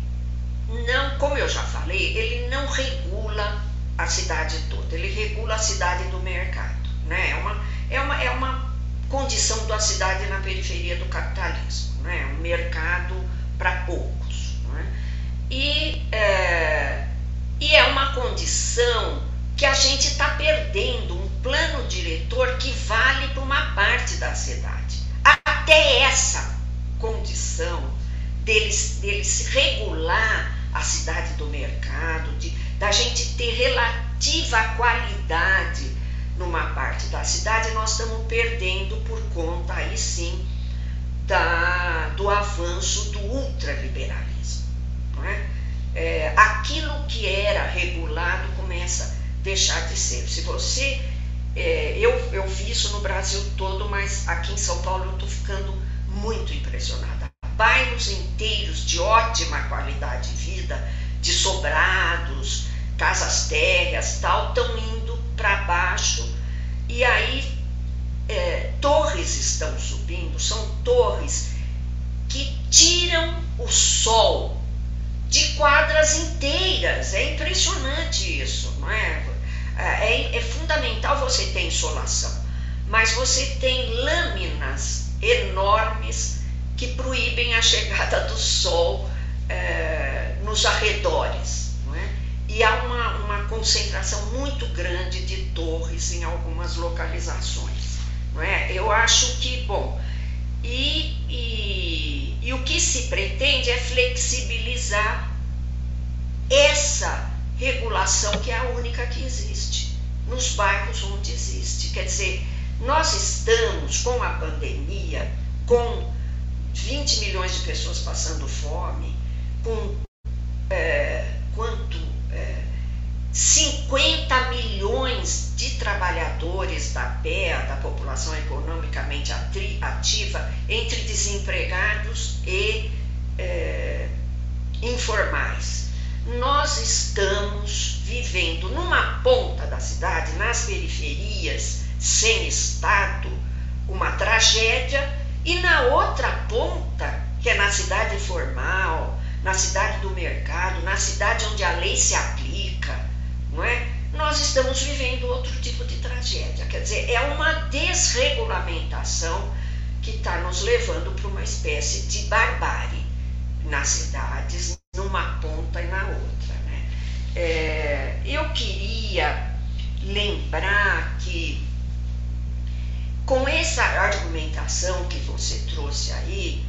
não, 0.87 1.19
como 1.19 1.37
eu 1.37 1.49
já 1.49 1.63
falei, 1.63 2.17
ele 2.17 2.49
não 2.49 2.67
regula 2.67 3.63
a 3.97 4.07
cidade 4.07 4.59
toda, 4.71 4.95
ele 4.95 5.09
regula 5.13 5.55
a 5.55 5.59
cidade 5.59 6.05
do 6.05 6.19
mercado. 6.21 6.89
Né? 7.07 7.31
É, 7.31 7.35
uma, 7.37 7.65
é, 7.91 8.01
uma, 8.01 8.23
é 8.23 8.31
uma 8.31 8.73
condição 9.09 9.67
da 9.67 9.79
cidade 9.79 10.27
na 10.27 10.41
periferia 10.41 10.97
do 10.97 11.05
capitalismo, 11.07 12.03
né? 12.03 12.35
um 12.37 12.41
mercado 12.41 13.15
para 13.59 13.83
poucos. 13.83 14.23
E, 15.51 16.03
é, 16.11 17.07
e 17.61 17.75
é 17.75 17.85
uma 17.89 18.15
condição 18.15 19.23
que 19.55 19.67
a 19.67 19.75
gente 19.75 20.09
está 20.09 20.31
perdendo 20.31 21.22
plano 21.43 21.87
diretor 21.89 22.57
que 22.59 22.71
vale 22.71 23.29
para 23.29 23.43
uma 23.43 23.75
parte 23.75 24.17
da 24.17 24.35
cidade. 24.35 25.03
Até 25.25 26.03
essa 26.03 26.57
condição 26.99 27.83
deles, 28.45 28.99
deles 29.01 29.49
regular 29.49 30.59
a 30.73 30.81
cidade 30.83 31.35
do 31.35 31.47
mercado, 31.47 32.31
de, 32.39 32.51
da 32.79 32.91
gente 32.91 33.35
ter 33.35 33.51
relativa 33.55 34.63
qualidade 34.77 35.91
numa 36.39 36.71
parte 36.71 37.07
da 37.07 37.23
cidade, 37.25 37.71
nós 37.73 37.93
estamos 37.93 38.27
perdendo 38.27 38.97
por 39.05 39.21
conta, 39.35 39.75
aí 39.75 39.97
sim, 39.99 40.47
da, 41.27 42.09
do 42.17 42.29
avanço 42.29 43.11
do 43.11 43.21
ultraliberalismo. 43.21 44.67
Não 45.15 45.25
é? 45.25 45.47
É, 45.95 46.33
aquilo 46.37 47.05
que 47.07 47.27
era 47.27 47.67
regulado 47.67 48.49
começa 48.57 49.05
a 49.05 49.43
deixar 49.43 49.81
de 49.89 49.97
ser. 49.97 50.27
Se 50.29 50.41
você. 50.41 51.12
É, 51.55 51.99
eu, 51.99 52.11
eu 52.33 52.47
vi 52.49 52.71
isso 52.71 52.91
no 52.93 53.01
Brasil 53.01 53.43
todo, 53.57 53.89
mas 53.89 54.27
aqui 54.29 54.53
em 54.53 54.57
São 54.57 54.81
Paulo 54.83 55.05
eu 55.05 55.13
estou 55.13 55.29
ficando 55.29 55.75
muito 56.09 56.53
impressionada. 56.53 57.31
Bairros 57.57 58.11
inteiros 58.11 58.87
de 58.87 58.99
ótima 58.99 59.61
qualidade 59.65 60.31
de 60.31 60.37
vida, 60.37 60.89
de 61.21 61.33
sobrados, 61.33 62.67
casas 62.97 63.49
térreas, 63.49 64.19
tal, 64.21 64.49
estão 64.49 64.79
indo 64.79 65.17
para 65.37 65.57
baixo 65.65 66.27
e 66.89 67.05
aí 67.05 67.59
é, 68.29 68.73
torres 68.81 69.37
estão 69.37 69.79
subindo, 69.79 70.39
são 70.41 70.75
torres 70.85 71.51
que 72.29 72.57
tiram 72.71 73.43
o 73.59 73.69
sol 73.69 74.61
de 75.29 75.53
quadras 75.55 76.17
inteiras. 76.17 77.13
É 77.15 77.35
impressionante 77.35 78.41
isso, 78.41 78.73
não 78.81 78.91
é? 78.91 79.32
É, 79.83 80.31
é, 80.33 80.37
é 80.37 80.41
fundamental 80.41 81.19
você 81.19 81.47
ter 81.47 81.67
insolação, 81.67 82.33
mas 82.87 83.13
você 83.15 83.45
tem 83.61 83.91
lâminas 83.91 85.07
enormes 85.21 86.43
que 86.77 86.89
proíbem 86.95 87.55
a 87.55 87.63
chegada 87.63 88.21
do 88.29 88.37
sol 88.37 89.11
é, 89.49 90.37
nos 90.45 90.65
arredores. 90.65 91.73
É? 91.95 92.09
E 92.49 92.63
há 92.63 92.85
uma, 92.85 93.17
uma 93.25 93.45
concentração 93.49 94.27
muito 94.27 94.67
grande 94.69 95.27
de 95.27 95.47
torres 95.47 96.13
em 96.13 96.23
algumas 96.23 96.77
localizações. 96.77 97.99
É? 98.41 98.73
Eu 98.73 98.91
acho 98.91 99.39
que, 99.39 99.65
bom, 99.65 100.01
e, 100.63 101.17
e, 101.29 102.39
e 102.41 102.53
o 102.53 102.63
que 102.63 102.81
se 102.81 103.09
pretende 103.09 103.71
é 103.71 103.79
flexibilizar 103.79 105.29
essa 106.49 107.32
regulação 107.63 108.33
que 108.41 108.51
é 108.51 108.59
a 108.59 108.65
única 108.71 109.07
que 109.07 109.25
existe 109.25 109.97
nos 110.29 110.55
bairros 110.55 111.03
onde 111.05 111.33
existe. 111.33 111.91
Quer 111.91 112.05
dizer, 112.05 112.47
nós 112.81 113.13
estamos 113.15 114.03
com 114.03 114.23
a 114.23 114.31
pandemia, 114.31 115.31
com 115.67 116.13
20 116.75 117.21
milhões 117.21 117.55
de 117.55 117.61
pessoas 117.67 118.01
passando 118.01 118.49
fome, 118.49 119.15
com 119.63 119.97
é, 120.71 121.35
quanto 121.55 122.13
50 123.33 124.51
milhões 124.51 125.53
de 125.57 125.71
trabalhadores 125.77 126.93
da 126.93 127.19
PEA, 127.23 127.63
da 127.63 127.77
população 127.77 128.37
economicamente 128.37 129.33
ativa, 129.81 130.51
entre 130.69 131.01
desempregados 131.03 132.37
e 132.47 132.91
é, 133.39 134.09
informais. 134.83 135.92
Nós 136.27 136.79
estamos 136.79 138.01
vivendo 138.05 138.69
numa 138.69 139.21
ponta 139.25 139.67
da 139.67 139.81
cidade, 139.81 140.33
nas 140.35 140.67
periferias, 140.67 141.81
sem 141.99 142.47
Estado, 142.47 143.29
uma 143.89 144.13
tragédia, 144.13 145.03
e 145.45 145.59
na 145.59 145.81
outra 145.83 146.31
ponta, 146.49 147.21
que 147.41 147.51
é 147.51 147.55
na 147.55 147.73
cidade 147.73 148.17
formal, 148.21 149.19
na 149.43 149.53
cidade 149.53 149.99
do 149.99 150.11
mercado, 150.11 150.81
na 150.83 150.97
cidade 150.97 151.45
onde 151.47 151.65
a 151.65 151.73
lei 151.79 151.97
se 151.97 152.15
aplica, 152.15 152.97
não 153.51 153.65
é? 153.65 153.89
Nós 154.13 154.39
estamos 154.41 154.81
vivendo 154.81 155.27
outro 155.27 155.61
tipo 155.61 155.85
de 155.85 155.97
tragédia. 155.97 156.67
Quer 156.67 156.83
dizer, 156.83 157.11
é 157.11 157.21
uma 157.21 157.53
desregulamentação 157.71 159.53
que 160.01 160.13
está 160.13 160.39
nos 160.39 160.63
levando 160.63 161.13
para 161.17 161.29
uma 161.29 161.43
espécie 161.43 162.03
de 162.03 162.27
barbárie 162.27 163.02
nas 163.73 163.89
cidades, 163.89 164.79
numa 164.95 165.39
ponta 165.41 165.81
e 165.81 165.87
na 165.87 166.05
outra. 166.05 166.55
Né? 166.67 166.91
É, 167.35 168.21
eu 168.27 168.51
queria 168.51 169.57
lembrar 170.03 171.17
que 171.19 171.67
com 173.25 173.49
essa 173.49 173.83
argumentação 173.83 175.07
que 175.09 175.19
você 175.21 175.61
trouxe 175.75 176.13
aí, 176.13 176.63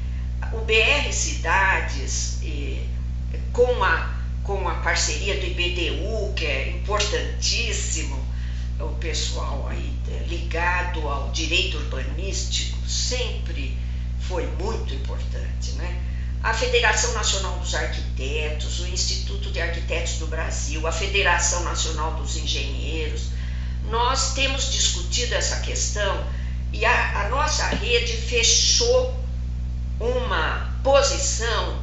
o 0.54 0.60
BR 0.60 1.12
Cidades, 1.12 2.40
com 3.52 3.84
a 3.84 4.14
com 4.44 4.68
a 4.68 4.76
parceria 4.76 5.40
do 5.40 5.46
IBDU, 5.46 6.34
que 6.36 6.46
é 6.46 6.70
importantíssimo, 6.72 8.22
o 8.78 8.90
pessoal 8.96 9.68
aí 9.70 9.94
ligado 10.28 11.08
ao 11.08 11.32
direito 11.32 11.78
urbanístico 11.78 12.78
sempre 12.86 13.78
foi 14.20 14.46
muito 14.60 14.94
importante, 14.94 15.72
né? 15.74 16.13
A 16.44 16.54
Federação 16.54 17.14
Nacional 17.14 17.58
dos 17.60 17.74
Arquitetos, 17.74 18.82
o 18.82 18.88
Instituto 18.88 19.50
de 19.50 19.62
Arquitetos 19.62 20.16
do 20.16 20.28
Brasil, 20.28 20.86
a 20.86 20.92
Federação 20.92 21.64
Nacional 21.64 22.16
dos 22.16 22.36
Engenheiros, 22.36 23.30
nós 23.86 24.34
temos 24.34 24.70
discutido 24.70 25.36
essa 25.36 25.62
questão 25.62 26.28
e 26.74 26.84
a, 26.84 27.22
a 27.22 27.30
nossa 27.30 27.68
rede 27.68 28.18
fechou 28.18 29.18
uma 30.02 30.70
posição 30.84 31.82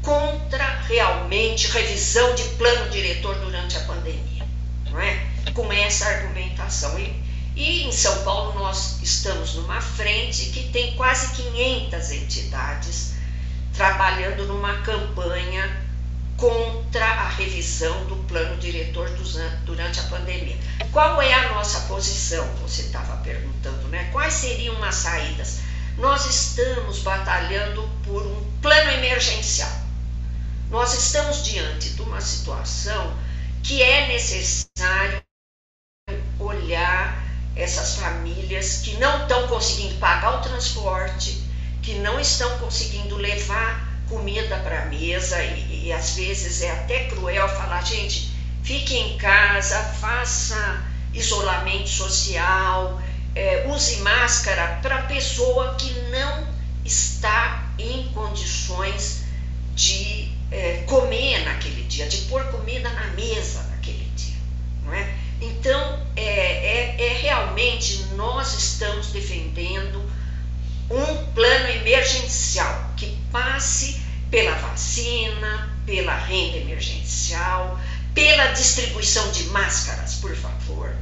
contra 0.00 0.64
realmente 0.82 1.66
revisão 1.66 2.36
de 2.36 2.44
plano 2.50 2.90
diretor 2.90 3.34
durante 3.40 3.78
a 3.78 3.80
pandemia, 3.80 4.46
não 4.92 5.00
é? 5.00 5.26
Com 5.52 5.72
essa 5.72 6.06
argumentação. 6.06 6.96
E, 7.00 7.20
e 7.56 7.82
em 7.82 7.90
São 7.90 8.22
Paulo 8.22 8.60
nós 8.60 9.02
estamos 9.02 9.54
numa 9.54 9.80
frente 9.80 10.50
que 10.50 10.68
tem 10.68 10.94
quase 10.94 11.34
500 11.34 12.12
entidades 12.12 13.17
trabalhando 13.78 14.44
numa 14.44 14.82
campanha 14.82 15.86
contra 16.36 17.06
a 17.06 17.28
revisão 17.30 18.04
do 18.04 18.16
plano 18.28 18.58
diretor 18.58 19.08
durante 19.64 20.00
a 20.00 20.02
pandemia. 20.04 20.58
Qual 20.92 21.22
é 21.22 21.32
a 21.32 21.54
nossa 21.54 21.80
posição? 21.88 22.46
Você 22.62 22.82
estava 22.82 23.16
perguntando, 23.22 23.88
né? 23.88 24.10
Quais 24.12 24.34
seriam 24.34 24.84
as 24.84 24.94
saídas? 24.94 25.60
Nós 25.96 26.26
estamos 26.26 26.98
batalhando 26.98 27.88
por 28.04 28.22
um 28.26 28.44
plano 28.60 28.90
emergencial 28.90 29.88
nós 30.70 30.92
estamos 30.92 31.44
diante 31.44 31.90
de 31.94 32.02
uma 32.02 32.20
situação 32.20 33.16
que 33.62 33.82
é 33.82 34.08
necessário 34.08 35.22
olhar 36.38 37.24
essas 37.56 37.96
famílias 37.96 38.82
que 38.82 38.94
não 38.98 39.22
estão 39.22 39.48
conseguindo 39.48 39.94
pagar 39.96 40.38
o 40.38 40.42
transporte, 40.42 41.42
que 41.88 41.94
não 41.94 42.20
estão 42.20 42.58
conseguindo 42.58 43.16
levar 43.16 43.88
comida 44.10 44.58
para 44.58 44.82
a 44.82 44.84
mesa 44.86 45.42
e, 45.42 45.86
e, 45.86 45.92
às 45.92 46.16
vezes 46.16 46.60
é 46.60 46.70
até 46.70 47.04
cruel 47.04 47.48
falar, 47.48 47.82
gente, 47.82 48.30
fique 48.62 48.94
em 48.94 49.16
casa, 49.16 49.82
faça 49.98 50.84
isolamento 51.14 51.88
social, 51.88 53.00
é, 53.34 53.66
use 53.68 53.96
máscara 54.02 54.80
para 54.82 55.04
pessoa 55.04 55.76
que 55.76 55.90
não 56.10 56.46
está 56.84 57.72
em 57.78 58.12
condições 58.12 59.22
de 59.74 60.30
é, 60.50 60.82
comer 60.86 61.42
naquele 61.46 61.84
dia, 61.84 62.06
de 62.06 62.18
pôr 62.28 62.44
comida 62.48 62.90
na 62.90 63.06
mesa 63.14 63.62
naquele 63.70 64.04
dia. 64.14 64.36
Não 64.84 64.92
é? 64.92 65.10
Então, 65.40 66.06
é, 66.14 66.22
é, 66.22 66.96
é 66.98 67.12
realmente 67.14 68.04
nós 68.14 68.52
estamos 68.52 69.06
defendendo 69.06 70.06
um 70.90 71.32
plano 71.34 71.68
emergencial 71.68 72.92
que 72.96 73.06
passe 73.30 74.00
pela 74.30 74.54
vacina, 74.54 75.68
pela 75.84 76.14
renda 76.14 76.56
emergencial, 76.56 77.78
pela 78.14 78.46
distribuição 78.48 79.30
de 79.30 79.44
máscaras, 79.44 80.14
por 80.16 80.34
favor. 80.34 80.94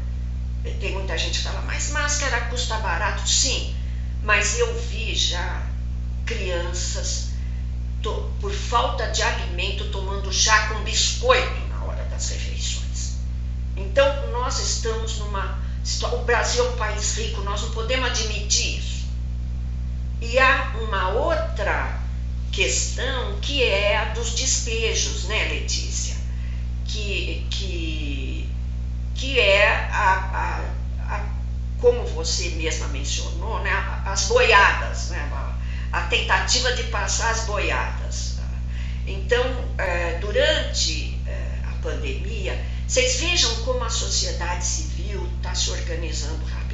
Tem 0.81 0.93
muita 0.93 1.17
gente 1.17 1.39
que 1.39 1.45
fala, 1.45 1.63
mas 1.63 1.91
máscara 1.91 2.41
custa 2.47 2.79
barato? 2.79 3.27
Sim, 3.29 3.75
mas 4.23 4.59
eu 4.59 4.75
vi 4.75 5.15
já 5.15 5.63
crianças 6.25 7.27
por 8.41 8.53
falta 8.53 9.09
de 9.09 9.23
alimento, 9.23 9.91
tomando 9.91 10.33
chá 10.33 10.69
com 10.69 10.83
biscoito 10.83 11.67
na 11.69 11.85
hora 11.85 12.05
das 12.05 12.29
refeições. 12.29 13.15
Então, 13.77 14.31
nós 14.31 14.61
estamos 14.61 15.19
numa. 15.19 15.59
O 16.13 16.19
Brasil 16.19 16.65
é 16.65 16.69
um 16.69 16.77
país 16.77 17.17
rico, 17.17 17.41
nós 17.43 17.63
não 17.63 17.71
podemos 17.71 18.09
admitir 18.09 18.79
isso. 18.79 18.96
E 20.21 20.39
há 20.39 20.75
uma 20.81 21.11
outra 21.11 22.01
questão 22.53 23.39
que 23.41 23.63
é 23.63 23.97
a 23.97 24.05
dos 24.07 24.35
despejos, 24.35 25.25
né, 25.25 25.49
Letícia? 25.49 26.17
Que, 26.87 27.47
que 27.51 28.27
que 29.17 29.41
é 29.41 29.67
a, 29.91 30.69
a, 31.09 31.15
a, 31.15 31.25
como 31.81 32.05
você 32.07 32.51
mesma 32.51 32.87
mencionou, 32.89 33.61
né, 33.61 33.71
as 34.05 34.27
boiadas, 34.27 35.09
né, 35.09 35.29
a, 35.33 35.99
a 35.99 36.03
tentativa 36.03 36.73
de 36.75 36.85
passar 36.85 37.31
as 37.31 37.45
boiadas. 37.45 38.37
Então, 39.07 39.45
é, 39.79 40.19
durante 40.19 41.19
é, 41.27 41.61
a 41.65 41.83
pandemia, 41.83 42.61
vocês 42.87 43.21
vejam 43.21 43.55
como 43.65 43.85
a 43.85 43.91
sociedade 43.91 44.65
civil 44.65 45.27
está 45.37 45.55
se 45.55 45.71
organizando 45.71 46.45
rapidamente. 46.45 46.66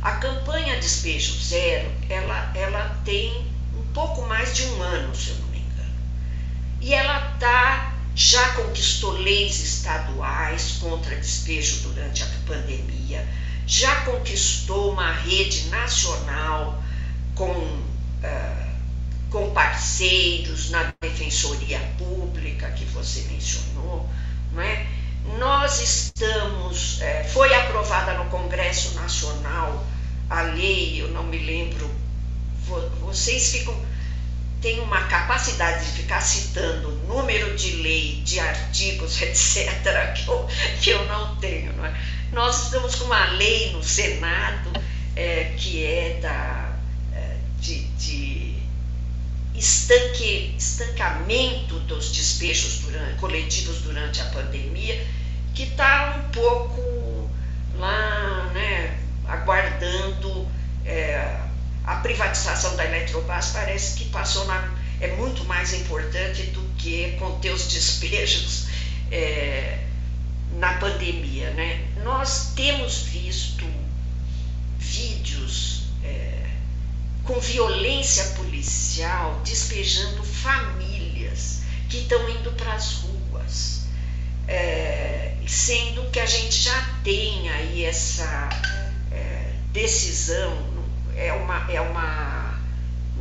A 0.00 0.12
campanha 0.12 0.78
Despejo 0.78 1.34
Zero, 1.40 1.90
ela, 2.08 2.52
ela 2.54 3.00
tem 3.04 3.46
um 3.76 3.84
pouco 3.92 4.26
mais 4.26 4.54
de 4.54 4.64
um 4.64 4.82
ano, 4.82 5.14
se 5.14 5.30
eu 5.30 5.36
não 5.38 5.48
me 5.48 5.58
engano. 5.58 5.94
E 6.80 6.94
ela 6.94 7.18
tá, 7.40 7.94
já 8.14 8.50
conquistou 8.50 9.12
leis 9.12 9.60
estaduais 9.60 10.78
contra 10.80 11.16
despejo 11.16 11.88
durante 11.88 12.22
a 12.22 12.26
pandemia, 12.46 13.26
já 13.66 14.02
conquistou 14.02 14.92
uma 14.92 15.12
rede 15.12 15.68
nacional 15.68 16.82
com, 17.34 17.50
uh, 17.50 18.70
com 19.30 19.50
parceiros 19.52 20.70
na 20.70 20.94
Defensoria 21.00 21.80
Pública, 21.98 22.70
que 22.70 22.84
você 22.86 23.22
mencionou, 23.22 24.08
não 24.52 24.62
é? 24.62 24.86
Nós 25.38 25.80
estamos, 25.80 27.00
é, 27.00 27.24
foi 27.24 27.54
aprovada 27.54 28.14
no 28.14 28.24
Congresso 28.30 28.94
Nacional 28.94 29.84
a 30.30 30.42
lei, 30.42 31.00
eu 31.00 31.08
não 31.08 31.24
me 31.24 31.38
lembro, 31.38 31.90
vocês 33.00 33.50
ficam, 33.50 33.74
têm 34.60 34.80
uma 34.80 35.02
capacidade 35.04 35.86
de 35.86 35.92
ficar 36.02 36.20
citando 36.20 36.90
número 37.06 37.56
de 37.56 37.72
lei, 37.76 38.22
de 38.24 38.38
artigos, 38.38 39.20
etc., 39.22 40.12
que 40.14 40.28
eu, 40.28 40.48
que 40.82 40.90
eu 40.90 41.04
não 41.06 41.36
tenho. 41.36 41.72
Não 41.74 41.86
é? 41.86 41.94
Nós 42.32 42.64
estamos 42.64 42.94
com 42.96 43.04
uma 43.06 43.24
lei 43.32 43.72
no 43.72 43.82
Senado 43.82 44.70
é, 45.16 45.54
que 45.56 45.84
é 45.84 46.18
da, 46.20 46.76
é, 47.14 47.36
de, 47.58 47.84
de 47.84 48.37
estanque, 49.58 50.54
estancamento 50.56 51.78
dos 51.80 52.12
despejos 52.12 52.78
durante, 52.80 53.18
coletivos 53.18 53.78
durante 53.82 54.20
a 54.20 54.24
pandemia, 54.26 55.04
que 55.54 55.64
está 55.64 56.16
um 56.16 56.30
pouco 56.30 57.30
lá, 57.76 58.50
né, 58.54 58.98
aguardando 59.26 60.46
é, 60.84 61.40
a 61.84 61.96
privatização 61.96 62.76
da 62.76 62.84
Eletrobras, 62.84 63.50
parece 63.50 63.98
que 63.98 64.04
passou 64.10 64.46
na. 64.46 64.72
é 65.00 65.08
muito 65.16 65.44
mais 65.44 65.72
importante 65.72 66.42
do 66.50 66.60
que 66.76 67.16
conter 67.18 67.52
os 67.52 67.66
despejos 67.66 68.66
é, 69.10 69.78
na 70.58 70.74
pandemia. 70.74 71.50
Né? 71.50 71.84
Nós 72.04 72.52
temos 72.54 73.02
visto 73.02 73.64
vídeos 74.78 75.84
é, 76.04 76.37
com 77.28 77.38
violência 77.40 78.24
policial 78.36 79.42
despejando 79.44 80.24
famílias 80.24 81.60
que 81.90 81.98
estão 81.98 82.26
indo 82.30 82.50
para 82.52 82.72
as 82.72 83.02
ruas, 83.02 83.82
é, 84.48 85.34
sendo 85.46 86.10
que 86.10 86.20
a 86.20 86.24
gente 86.24 86.56
já 86.56 86.82
tem 87.04 87.50
aí 87.50 87.84
essa 87.84 88.48
é, 89.12 89.52
decisão, 89.74 90.56
é 91.14 91.30
uma, 91.34 91.70
é 91.70 91.78
uma, 91.82 92.58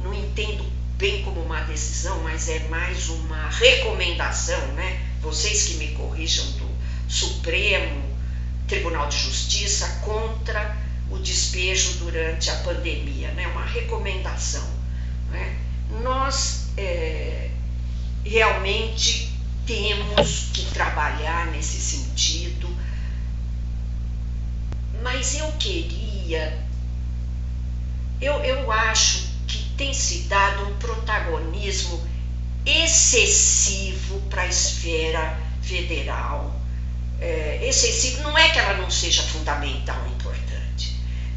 não 0.02 0.14
entendo 0.14 0.66
bem 0.98 1.22
como 1.24 1.42
uma 1.42 1.60
decisão, 1.64 2.24
mas 2.24 2.48
é 2.48 2.60
mais 2.70 3.10
uma 3.10 3.50
recomendação, 3.50 4.68
né? 4.68 5.02
Vocês 5.22 5.64
que 5.64 5.74
me 5.74 5.90
corrijam 5.90 6.50
do 6.52 6.70
Supremo 7.10 8.18
Tribunal 8.70 9.10
de 9.10 9.18
Justiça 9.18 10.00
contra 10.06 10.87
o 11.10 11.18
despejo 11.20 12.00
durante 12.00 12.50
a 12.50 12.56
pandemia, 12.58 13.32
né? 13.32 13.48
uma 13.48 13.66
recomendação. 13.66 14.68
Né? 15.32 15.58
Nós 16.02 16.70
é, 16.78 17.50
realmente 18.26 19.32
temos 19.66 20.50
que 20.54 20.66
trabalhar 20.74 21.48
nesse 21.48 21.80
sentido, 21.80 22.68
mas 25.02 25.36
eu 25.36 25.52
queria, 25.54 26.66
eu, 28.20 28.34
eu 28.44 28.72
acho 28.72 29.28
que 29.48 29.58
tem 29.78 29.94
se 29.94 30.24
dado 30.24 30.70
um 30.70 30.78
protagonismo 30.78 32.06
excessivo 32.66 34.20
para 34.30 34.42
a 34.44 34.48
esfera 34.48 35.40
federal. 35.62 36.56
É, 37.20 37.60
excessivo, 37.68 38.24
não 38.24 38.38
é 38.38 38.50
que 38.50 38.60
ela 38.60 38.78
não 38.78 38.92
seja 38.92 39.24
fundamental, 39.24 40.06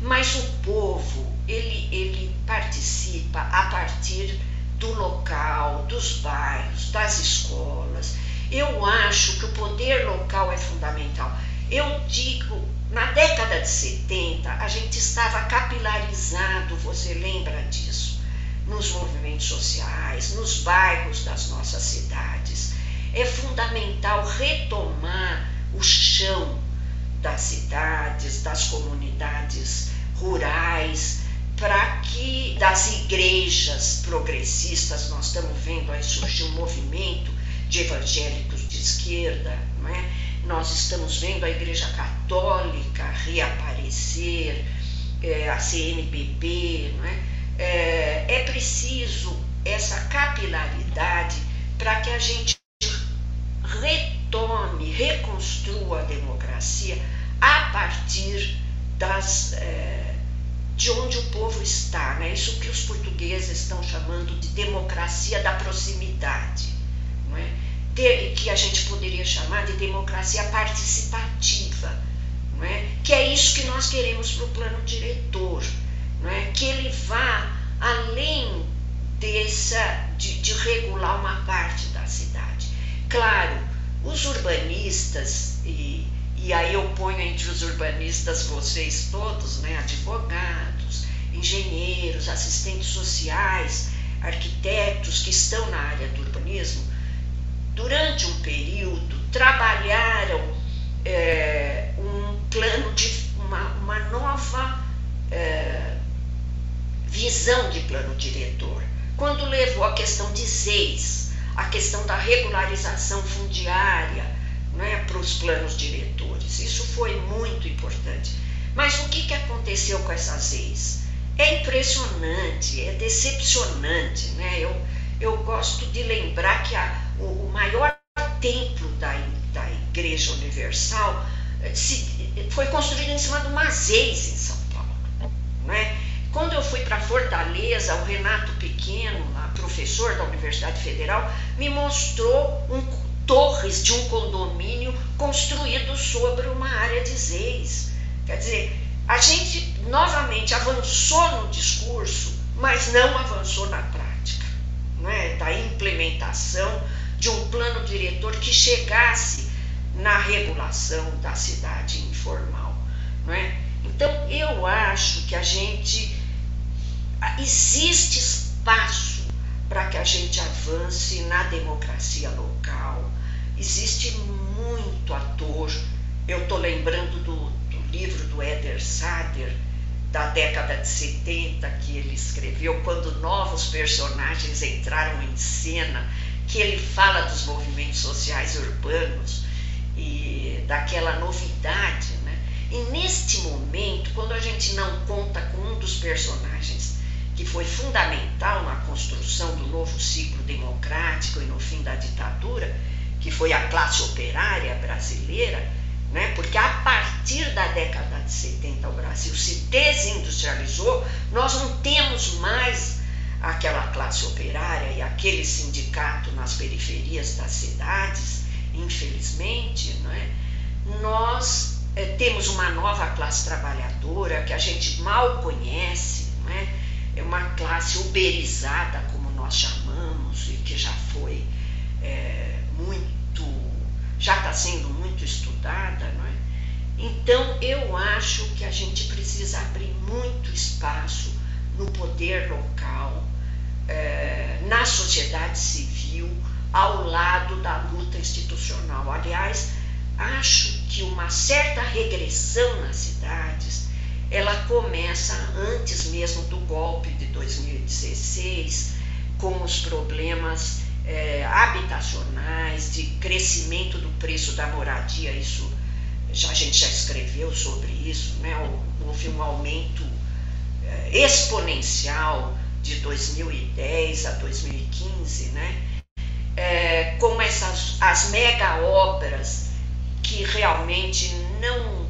mas 0.01 0.35
o 0.37 0.43
povo 0.63 1.27
ele, 1.47 1.89
ele 1.93 2.35
participa 2.47 3.41
a 3.41 3.65
partir 3.65 4.41
do 4.79 4.93
local, 4.95 5.85
dos 5.89 6.19
bairros, 6.19 6.91
das 6.91 7.19
escolas. 7.19 8.17
Eu 8.51 8.85
acho 8.85 9.39
que 9.39 9.45
o 9.45 9.53
poder 9.53 10.07
local 10.07 10.51
é 10.51 10.57
fundamental. 10.57 11.31
Eu 11.71 12.01
digo, 12.09 12.67
na 12.91 13.13
década 13.13 13.61
de 13.61 13.69
70, 13.69 14.51
a 14.51 14.67
gente 14.69 14.99
estava 14.99 15.43
capilarizado, 15.43 16.77
você 16.77 17.15
lembra 17.15 17.63
disso, 17.65 18.21
nos 18.67 18.91
movimentos 18.93 19.47
sociais, 19.47 20.35
nos 20.35 20.63
bairros 20.63 21.25
das 21.25 21.51
nossas 21.51 21.83
cidades. 21.83 22.73
É 23.13 23.25
fundamental 23.25 24.27
retomar 24.27 25.49
o 25.75 25.83
chão 25.83 26.59
das 27.21 27.41
cidades, 27.41 28.43
das 28.43 28.69
comunidades 28.69 29.91
rurais, 30.17 31.21
para 31.57 31.99
que 31.99 32.57
das 32.59 32.93
igrejas 32.93 34.03
progressistas, 34.07 35.11
nós 35.11 35.27
estamos 35.27 35.59
vendo 35.63 35.93
aí 35.93 36.03
surgir 36.03 36.45
um 36.45 36.53
movimento 36.53 37.31
de 37.69 37.81
evangélicos 37.81 38.69
de 38.69 38.79
esquerda, 38.79 39.57
não 39.81 39.89
é? 39.89 40.11
nós 40.45 40.73
estamos 40.73 41.19
vendo 41.19 41.45
a 41.45 41.51
Igreja 41.51 41.87
Católica 41.91 43.05
reaparecer, 43.25 44.65
é, 45.23 45.49
a 45.49 45.59
CNBB, 45.59 46.95
não 46.97 47.05
é? 47.05 47.19
É, 47.59 48.27
é 48.29 48.45
preciso 48.51 49.39
essa 49.65 50.01
capilaridade 50.07 51.37
para 51.79 52.01
que 52.01 52.11
a 52.11 52.19
gente 52.19 52.59
retome, 54.31 54.91
reconstrua 54.93 56.01
a 56.01 56.05
democracia 56.05 56.97
a 57.41 57.71
partir 57.73 58.57
das. 58.97 59.55
É, 59.55 60.15
de 60.77 60.91
onde 60.93 61.19
o 61.19 61.23
povo 61.25 61.63
está, 61.63 62.15
né? 62.15 62.33
isso 62.33 62.59
que 62.59 62.69
os 62.69 62.85
portugueses 62.85 63.61
estão 63.61 63.83
chamando 63.83 64.41
de 64.41 64.49
democracia 64.49 65.43
da 65.43 65.53
proximidade, 65.53 66.71
não 67.29 67.37
é? 67.37 67.51
De, 67.93 68.31
que 68.35 68.49
a 68.49 68.57
gente 68.57 68.87
poderia 68.87 69.23
chamar 69.23 69.67
de 69.67 69.75
democracia 69.75 70.43
participativa, 70.45 71.93
não 72.57 72.65
é? 72.65 72.87
que 73.05 73.13
é 73.13 73.31
isso 73.31 73.57
que 73.57 73.65
nós 73.65 73.91
queremos 73.91 74.33
para 74.33 74.45
o 74.47 74.49
plano 74.49 74.83
diretor, 74.87 75.63
não 76.23 76.31
é? 76.31 76.51
que 76.55 76.65
ele 76.65 76.89
vá 76.89 77.53
além 77.79 78.65
dessa, 79.19 80.09
de, 80.17 80.41
de 80.41 80.55
regular 80.55 81.21
uma 81.21 81.45
parte 81.45 81.89
da 81.89 82.07
cidade. 82.07 82.69
Claro, 83.11 83.70
os 84.05 84.25
urbanistas 84.27 85.59
e 85.65 86.07
e 86.43 86.55
aí 86.55 86.73
eu 86.73 86.89
ponho 86.97 87.21
entre 87.21 87.51
os 87.51 87.63
urbanistas 87.63 88.45
vocês 88.45 89.09
todos, 89.11 89.61
né, 89.61 89.77
advogados, 89.79 91.05
engenheiros, 91.35 92.31
assistentes 92.31 92.89
sociais, 92.89 93.91
arquitetos 94.23 95.23
que 95.23 95.31
estão 95.31 95.71
na 95.71 95.79
área 95.79 96.09
do 96.09 96.23
urbanismo, 96.23 96.83
durante 97.75 98.27
um 98.27 98.41
período 98.41 99.21
trabalharam 99.31 100.41
é, 101.05 101.93
um 101.99 102.41
plano 102.49 102.95
de 102.95 103.31
uma, 103.37 103.75
uma 103.75 103.99
nova 104.09 104.83
é, 105.31 105.99
visão 107.07 107.69
de 107.69 107.81
plano 107.81 108.15
diretor, 108.17 108.83
quando 109.17 109.45
levou 109.45 109.85
a 109.85 109.93
questão 109.93 110.33
de 110.33 110.45
ZEIS, 110.47 111.30
a 111.57 111.65
questão 111.65 112.05
da 112.07 112.17
regularização 112.17 113.23
fundiária, 113.23 114.25
né, 114.75 115.05
para 115.07 115.19
os 115.19 115.35
planos 115.35 115.77
diretores. 115.77 116.61
Isso 116.61 116.85
foi 116.87 117.15
muito 117.23 117.69
importante. 117.69 118.37
Mas 118.75 119.01
o 119.01 119.09
que, 119.09 119.23
que 119.23 119.35
aconteceu 119.35 119.99
com 120.01 120.13
essas 120.13 120.53
leis? 120.53 121.01
É 121.37 121.61
impressionante, 121.61 122.81
é 122.83 122.93
decepcionante. 122.93 124.29
Né? 124.31 124.61
Eu, 124.61 124.75
eu 125.21 125.37
gosto 125.39 125.87
de 125.87 126.03
lembrar 126.03 126.63
que 126.63 126.77
a, 126.77 127.03
o, 127.19 127.25
o 127.25 127.51
maior 127.53 127.99
templo 128.41 128.89
da, 128.93 129.13
da 129.53 129.71
Igreja 129.71 130.33
Universal 130.33 131.27
eh, 131.63 131.75
se, 131.75 132.07
foi 132.51 132.67
construído 132.67 133.11
em 133.11 133.19
cima 133.19 133.41
de 133.41 133.49
umas 133.49 133.91
ex 133.91 134.33
em 134.33 134.37
São 134.37 134.57
Paulo. 134.73 135.33
Né? 135.67 135.97
Quando 136.33 136.53
eu 136.53 136.63
fui 136.63 136.81
para 136.81 137.01
Fortaleza, 137.01 137.95
o 137.97 138.05
Renato 138.05 138.53
Pequeno, 138.53 139.27
professor 139.55 140.17
da 140.17 140.25
Universidade 140.25 140.81
Federal, 140.81 141.31
me 141.57 141.69
mostrou 141.69 142.67
um 142.71 142.83
torres 143.27 143.85
de 143.85 143.93
um 143.93 144.09
condomínio 144.09 144.93
construído 145.17 145.97
sobre 145.97 146.49
uma 146.49 146.69
área 146.69 147.03
de 147.03 147.11
zeis. 147.11 147.93
Quer 148.27 148.37
dizer, 148.37 148.81
a 149.07 149.19
gente 149.19 149.75
novamente 149.89 150.55
avançou 150.55 151.43
no 151.43 151.49
discurso, 151.49 152.35
mas 152.57 152.93
não 152.93 153.17
avançou 153.19 153.69
na 153.69 153.83
prática, 153.83 154.47
não 155.01 155.11
é? 155.11 155.37
da 155.37 155.53
implementação 155.53 156.83
de 157.19 157.29
um 157.29 157.49
plano 157.49 157.85
diretor 157.85 158.37
que 158.37 158.53
chegasse 158.53 159.49
na 159.95 160.19
regulação 160.19 161.17
da 161.21 161.35
cidade 161.35 162.01
informal. 162.01 162.75
Não 163.27 163.35
é? 163.35 163.57
Então, 163.85 164.11
eu 164.29 164.67
acho 164.67 165.23
que 165.27 165.35
a 165.35 165.43
gente. 165.43 166.20
Existe 167.39 168.19
espaço 168.19 169.27
para 169.69 169.87
que 169.87 169.99
a 169.99 170.05
gente 170.05 170.41
avance 170.41 171.21
na 171.23 171.45
democracia 171.45 172.31
local, 172.31 173.11
existe 173.59 174.13
muito 174.13 175.13
ator. 175.13 175.71
Eu 176.27 176.43
estou 176.43 176.59
lembrando 176.59 177.23
do, 177.23 177.37
do 177.71 177.91
livro 177.91 178.27
do 178.29 178.43
Eder 178.43 178.83
Sader, 178.83 179.55
da 180.11 180.29
década 180.31 180.77
de 180.77 180.89
70, 180.89 181.69
que 181.83 181.99
ele 181.99 182.15
escreveu, 182.15 182.81
quando 182.83 183.21
novos 183.21 183.67
personagens 183.67 184.63
entraram 184.63 185.23
em 185.23 185.37
cena, 185.37 186.11
que 186.49 186.59
ele 186.59 186.79
fala 186.79 187.23
dos 187.23 187.45
movimentos 187.45 188.01
sociais 188.01 188.57
urbanos 188.57 189.45
e 189.97 190.65
daquela 190.67 191.19
novidade, 191.21 192.13
né? 192.25 192.39
E 192.73 192.79
neste 192.91 193.39
momento, 193.43 194.11
quando 194.15 194.33
a 194.33 194.41
gente 194.41 194.75
não 194.75 195.01
conta 195.07 195.41
com 195.43 195.59
um 195.59 195.79
dos 195.79 195.97
personagens 195.99 196.90
que 197.41 197.47
foi 197.47 197.65
fundamental 197.65 198.65
na 198.65 198.77
construção 198.85 199.57
do 199.57 199.67
novo 199.69 199.99
ciclo 199.99 200.43
democrático 200.43 201.41
e 201.41 201.47
no 201.47 201.59
fim 201.59 201.83
da 201.83 201.95
ditadura, 201.95 202.71
que 203.19 203.31
foi 203.31 203.51
a 203.51 203.67
classe 203.69 204.03
operária 204.03 204.75
brasileira, 204.75 205.67
né? 206.13 206.35
porque 206.37 206.59
a 206.59 206.69
partir 206.85 207.49
da 207.55 207.69
década 207.69 208.21
de 208.21 208.31
70 208.31 208.87
o 208.91 208.93
Brasil 208.93 209.35
se 209.35 209.55
desindustrializou, 209.71 211.03
nós 211.33 211.55
não 211.55 211.79
temos 211.79 212.35
mais 212.41 212.99
aquela 213.41 213.87
classe 213.87 214.27
operária 214.27 214.93
e 214.93 215.01
aquele 215.01 215.43
sindicato 215.43 216.31
nas 216.33 216.53
periferias 216.57 217.37
das 217.37 217.53
cidades, 217.53 218.43
infelizmente, 218.75 219.95
não 220.03 220.13
é? 220.13 220.29
nós 221.01 221.81
é, 221.97 222.05
temos 222.17 222.49
uma 222.49 222.69
nova 222.69 223.07
classe 223.17 223.47
trabalhadora 223.47 224.43
que 224.43 224.53
a 224.53 224.59
gente 224.59 225.01
mal 225.01 225.39
conhece, 225.39 226.20
é? 227.21 227.23
uma 227.23 227.51
classe 227.51 227.99
uberizada, 227.99 229.01
como 229.13 229.31
nós 229.31 229.55
chamamos, 229.55 230.49
e 230.49 230.55
que 230.65 230.77
já 230.77 230.93
foi 230.93 231.45
é, 232.03 232.59
muito, 232.77 233.45
já 234.19 234.37
está 234.37 234.53
sendo 234.53 234.89
muito 234.89 235.25
estudada, 235.25 236.13
não 236.17 236.27
é? 236.27 236.31
Então, 236.99 237.59
eu 237.63 237.97
acho 237.97 238.45
que 238.57 238.65
a 238.65 238.71
gente 238.71 239.05
precisa 239.05 239.59
abrir 239.59 239.95
muito 240.07 240.51
espaço 240.51 241.33
no 241.79 241.91
poder 241.93 242.51
local, 242.51 243.25
é, 243.89 244.61
na 244.67 244.85
sociedade 244.85 245.59
civil, 245.59 246.29
ao 246.73 247.07
lado 247.07 247.57
da 247.63 247.79
luta 247.93 248.19
institucional. 248.19 249.11
Aliás, 249.11 249.71
acho 250.19 250.85
que 250.89 251.03
uma 251.03 251.31
certa 251.31 251.81
regressão 251.81 252.83
nas 252.83 252.97
cidades 252.97 253.90
ela 254.31 254.55
começa 254.65 255.35
antes 255.57 256.07
mesmo 256.07 256.43
do 256.45 256.59
golpe 256.59 257.11
de 257.11 257.27
2016, 257.27 258.95
com 259.39 259.63
os 259.63 259.81
problemas 259.81 260.83
é, 261.07 261.45
habitacionais, 261.45 262.95
de 262.95 263.05
crescimento 263.19 263.99
do 263.99 264.09
preço 264.19 264.53
da 264.53 264.69
moradia, 264.69 265.33
isso 265.33 265.69
já, 266.33 266.51
a 266.51 266.55
gente 266.55 266.79
já 266.79 266.87
escreveu 266.87 267.53
sobre 267.53 267.91
isso, 267.91 268.35
né? 268.41 268.55
houve 269.05 269.29
um 269.31 269.43
aumento 269.43 270.05
é, 270.85 271.19
exponencial 271.19 272.57
de 272.83 272.97
2010 272.97 274.27
a 274.27 274.31
2015, 274.33 275.47
né? 275.47 275.83
É, 276.57 277.17
com 277.19 277.41
essas 277.41 277.97
as 278.01 278.31
mega 278.31 278.83
obras 278.83 279.71
que 280.23 280.45
realmente 280.45 281.35
não 281.61 282.10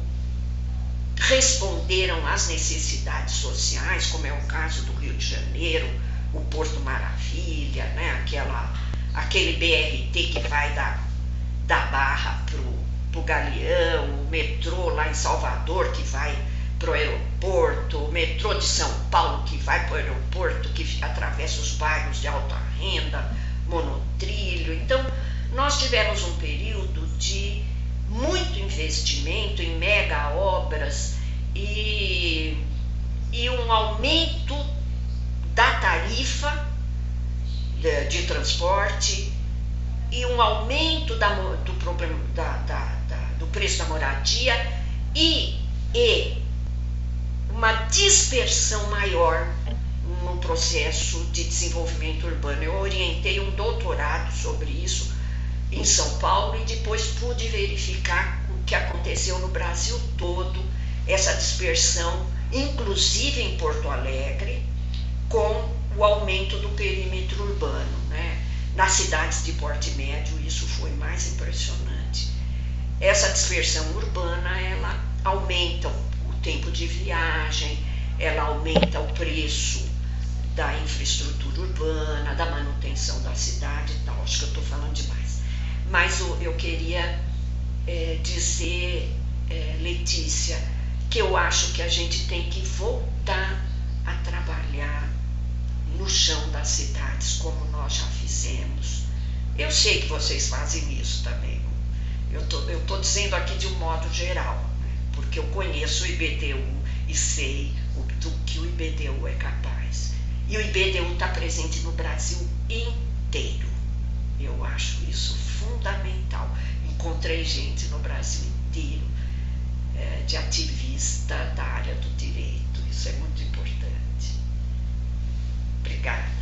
responderam 1.21 2.25
às 2.25 2.47
necessidades 2.47 3.35
sociais, 3.35 4.07
como 4.07 4.25
é 4.25 4.33
o 4.33 4.41
caso 4.47 4.85
do 4.85 4.93
Rio 4.93 5.13
de 5.13 5.25
Janeiro, 5.25 5.87
o 6.33 6.41
Porto 6.41 6.79
Maravilha, 6.79 7.85
né? 7.95 8.19
Aquela, 8.21 8.73
aquele 9.13 9.53
BRT 9.53 10.33
que 10.33 10.47
vai 10.47 10.73
da, 10.73 10.99
da 11.67 11.85
Barra 11.87 12.43
para 12.45 13.19
o 13.19 13.23
Galeão, 13.23 14.05
o 14.21 14.29
metrô 14.31 14.89
lá 14.89 15.09
em 15.09 15.13
Salvador 15.13 15.91
que 15.91 16.01
vai 16.03 16.35
para 16.79 16.89
o 16.89 16.93
aeroporto, 16.93 17.97
o 17.99 18.11
metrô 18.11 18.55
de 18.55 18.65
São 18.65 18.91
Paulo 19.11 19.43
que 19.43 19.57
vai 19.57 19.85
para 19.85 19.93
o 19.93 19.97
aeroporto, 19.97 20.69
que 20.69 21.03
atravessa 21.03 21.61
os 21.61 21.73
bairros 21.73 22.19
de 22.19 22.27
alta 22.27 22.57
renda, 22.79 23.31
monotrilho. 23.67 24.73
Então, 24.73 25.05
nós 25.53 25.79
tivemos 25.79 26.23
um 26.23 26.35
período 26.37 27.05
de 27.17 27.63
muito 28.11 28.59
investimento 28.59 29.61
em 29.61 29.77
mega 29.77 30.31
obras 30.35 31.15
e, 31.55 32.57
e 33.31 33.49
um 33.49 33.71
aumento 33.71 34.55
da 35.55 35.79
tarifa 35.79 36.67
de, 37.79 38.05
de 38.05 38.23
transporte 38.23 39.31
e 40.11 40.25
um 40.25 40.41
aumento 40.41 41.15
da, 41.15 41.29
do, 41.63 41.73
problema, 41.75 42.19
da, 42.35 42.57
da, 42.57 42.85
do 43.39 43.47
preço 43.47 43.79
da 43.79 43.85
moradia 43.85 44.53
e, 45.15 45.57
e 45.95 46.37
uma 47.49 47.71
dispersão 47.85 48.89
maior 48.89 49.47
no 50.23 50.37
processo 50.37 51.23
de 51.31 51.45
desenvolvimento 51.45 52.27
urbano. 52.27 52.61
Eu 52.61 52.75
orientei 52.75 53.39
um 53.39 53.51
doutorado 53.51 54.31
sobre 54.33 54.69
isso 54.69 55.20
em 55.71 55.85
São 55.85 56.17
Paulo 56.17 56.59
e 56.61 56.65
depois 56.65 57.07
pude 57.19 57.47
verificar 57.47 58.43
o 58.49 58.63
que 58.63 58.75
aconteceu 58.75 59.39
no 59.39 59.47
Brasil 59.47 59.99
todo, 60.17 60.63
essa 61.07 61.33
dispersão, 61.33 62.27
inclusive 62.51 63.41
em 63.41 63.57
Porto 63.57 63.89
Alegre, 63.89 64.63
com 65.29 65.69
o 65.95 66.03
aumento 66.03 66.57
do 66.59 66.69
perímetro 66.69 67.43
urbano. 67.43 67.97
Né? 68.09 68.41
Nas 68.75 68.91
cidades 68.93 69.43
de 69.45 69.53
porte 69.53 69.91
médio, 69.91 70.39
isso 70.45 70.65
foi 70.65 70.91
mais 70.91 71.33
impressionante. 71.33 72.29
Essa 72.99 73.29
dispersão 73.29 73.83
urbana, 73.95 74.59
ela 74.59 75.03
aumenta 75.23 75.87
o 75.87 76.33
tempo 76.43 76.69
de 76.71 76.85
viagem, 76.85 77.77
ela 78.19 78.43
aumenta 78.43 78.99
o 78.99 79.13
preço 79.13 79.89
da 80.55 80.77
infraestrutura 80.77 81.61
urbana, 81.61 82.35
da 82.35 82.45
manutenção 82.45 83.21
da 83.23 83.33
cidade 83.33 83.93
e 83.93 84.05
tal. 84.05 84.21
Acho 84.21 84.39
que 84.39 84.43
eu 84.43 84.49
estou 84.49 84.63
falando 84.63 84.93
demais. 84.93 85.20
Mas 85.91 86.21
eu 86.21 86.53
queria 86.53 87.19
é, 87.85 88.17
dizer, 88.23 89.13
é, 89.49 89.75
Letícia, 89.81 90.57
que 91.09 91.19
eu 91.19 91.35
acho 91.35 91.73
que 91.73 91.81
a 91.81 91.87
gente 91.89 92.27
tem 92.27 92.49
que 92.49 92.65
voltar 92.65 93.61
a 94.05 94.13
trabalhar 94.23 95.09
no 95.97 96.09
chão 96.09 96.49
das 96.51 96.69
cidades, 96.69 97.39
como 97.39 97.65
nós 97.71 97.95
já 97.95 98.05
fizemos. 98.05 99.03
Eu 99.57 99.69
sei 99.69 99.99
que 99.99 100.07
vocês 100.07 100.47
fazem 100.47 100.97
isso 100.97 101.25
também. 101.25 101.59
Eu 102.31 102.41
tô, 102.47 102.61
estou 102.61 102.95
tô 102.95 102.97
dizendo 102.99 103.35
aqui 103.35 103.57
de 103.57 103.67
um 103.67 103.77
modo 103.77 104.09
geral, 104.13 104.63
né? 104.79 104.95
porque 105.11 105.39
eu 105.39 105.43
conheço 105.47 106.05
o 106.05 106.07
IBDU 106.07 106.63
e 107.09 107.13
sei 107.13 107.73
o, 107.97 108.03
do 108.21 108.31
que 108.45 108.59
o 108.59 108.65
IBDU 108.65 109.27
é 109.27 109.33
capaz. 109.33 110.13
E 110.47 110.55
o 110.55 110.61
IBDU 110.61 111.11
está 111.11 111.27
presente 111.27 111.81
no 111.81 111.91
Brasil 111.91 112.47
inteiro. 112.69 113.67
Eu 114.39 114.63
acho 114.63 115.03
isso 115.09 115.50
fundamental. 115.71 116.49
Encontrei 116.89 117.43
gente 117.43 117.87
no 117.87 117.99
Brasil 117.99 118.49
inteiro 118.67 119.05
é, 119.95 120.23
de 120.27 120.37
ativista 120.37 121.35
da 121.55 121.63
área 121.63 121.95
do 121.95 122.09
direito, 122.17 122.81
isso 122.89 123.09
é 123.09 123.13
muito 123.13 123.41
importante. 123.41 124.35
Obrigada. 125.79 126.40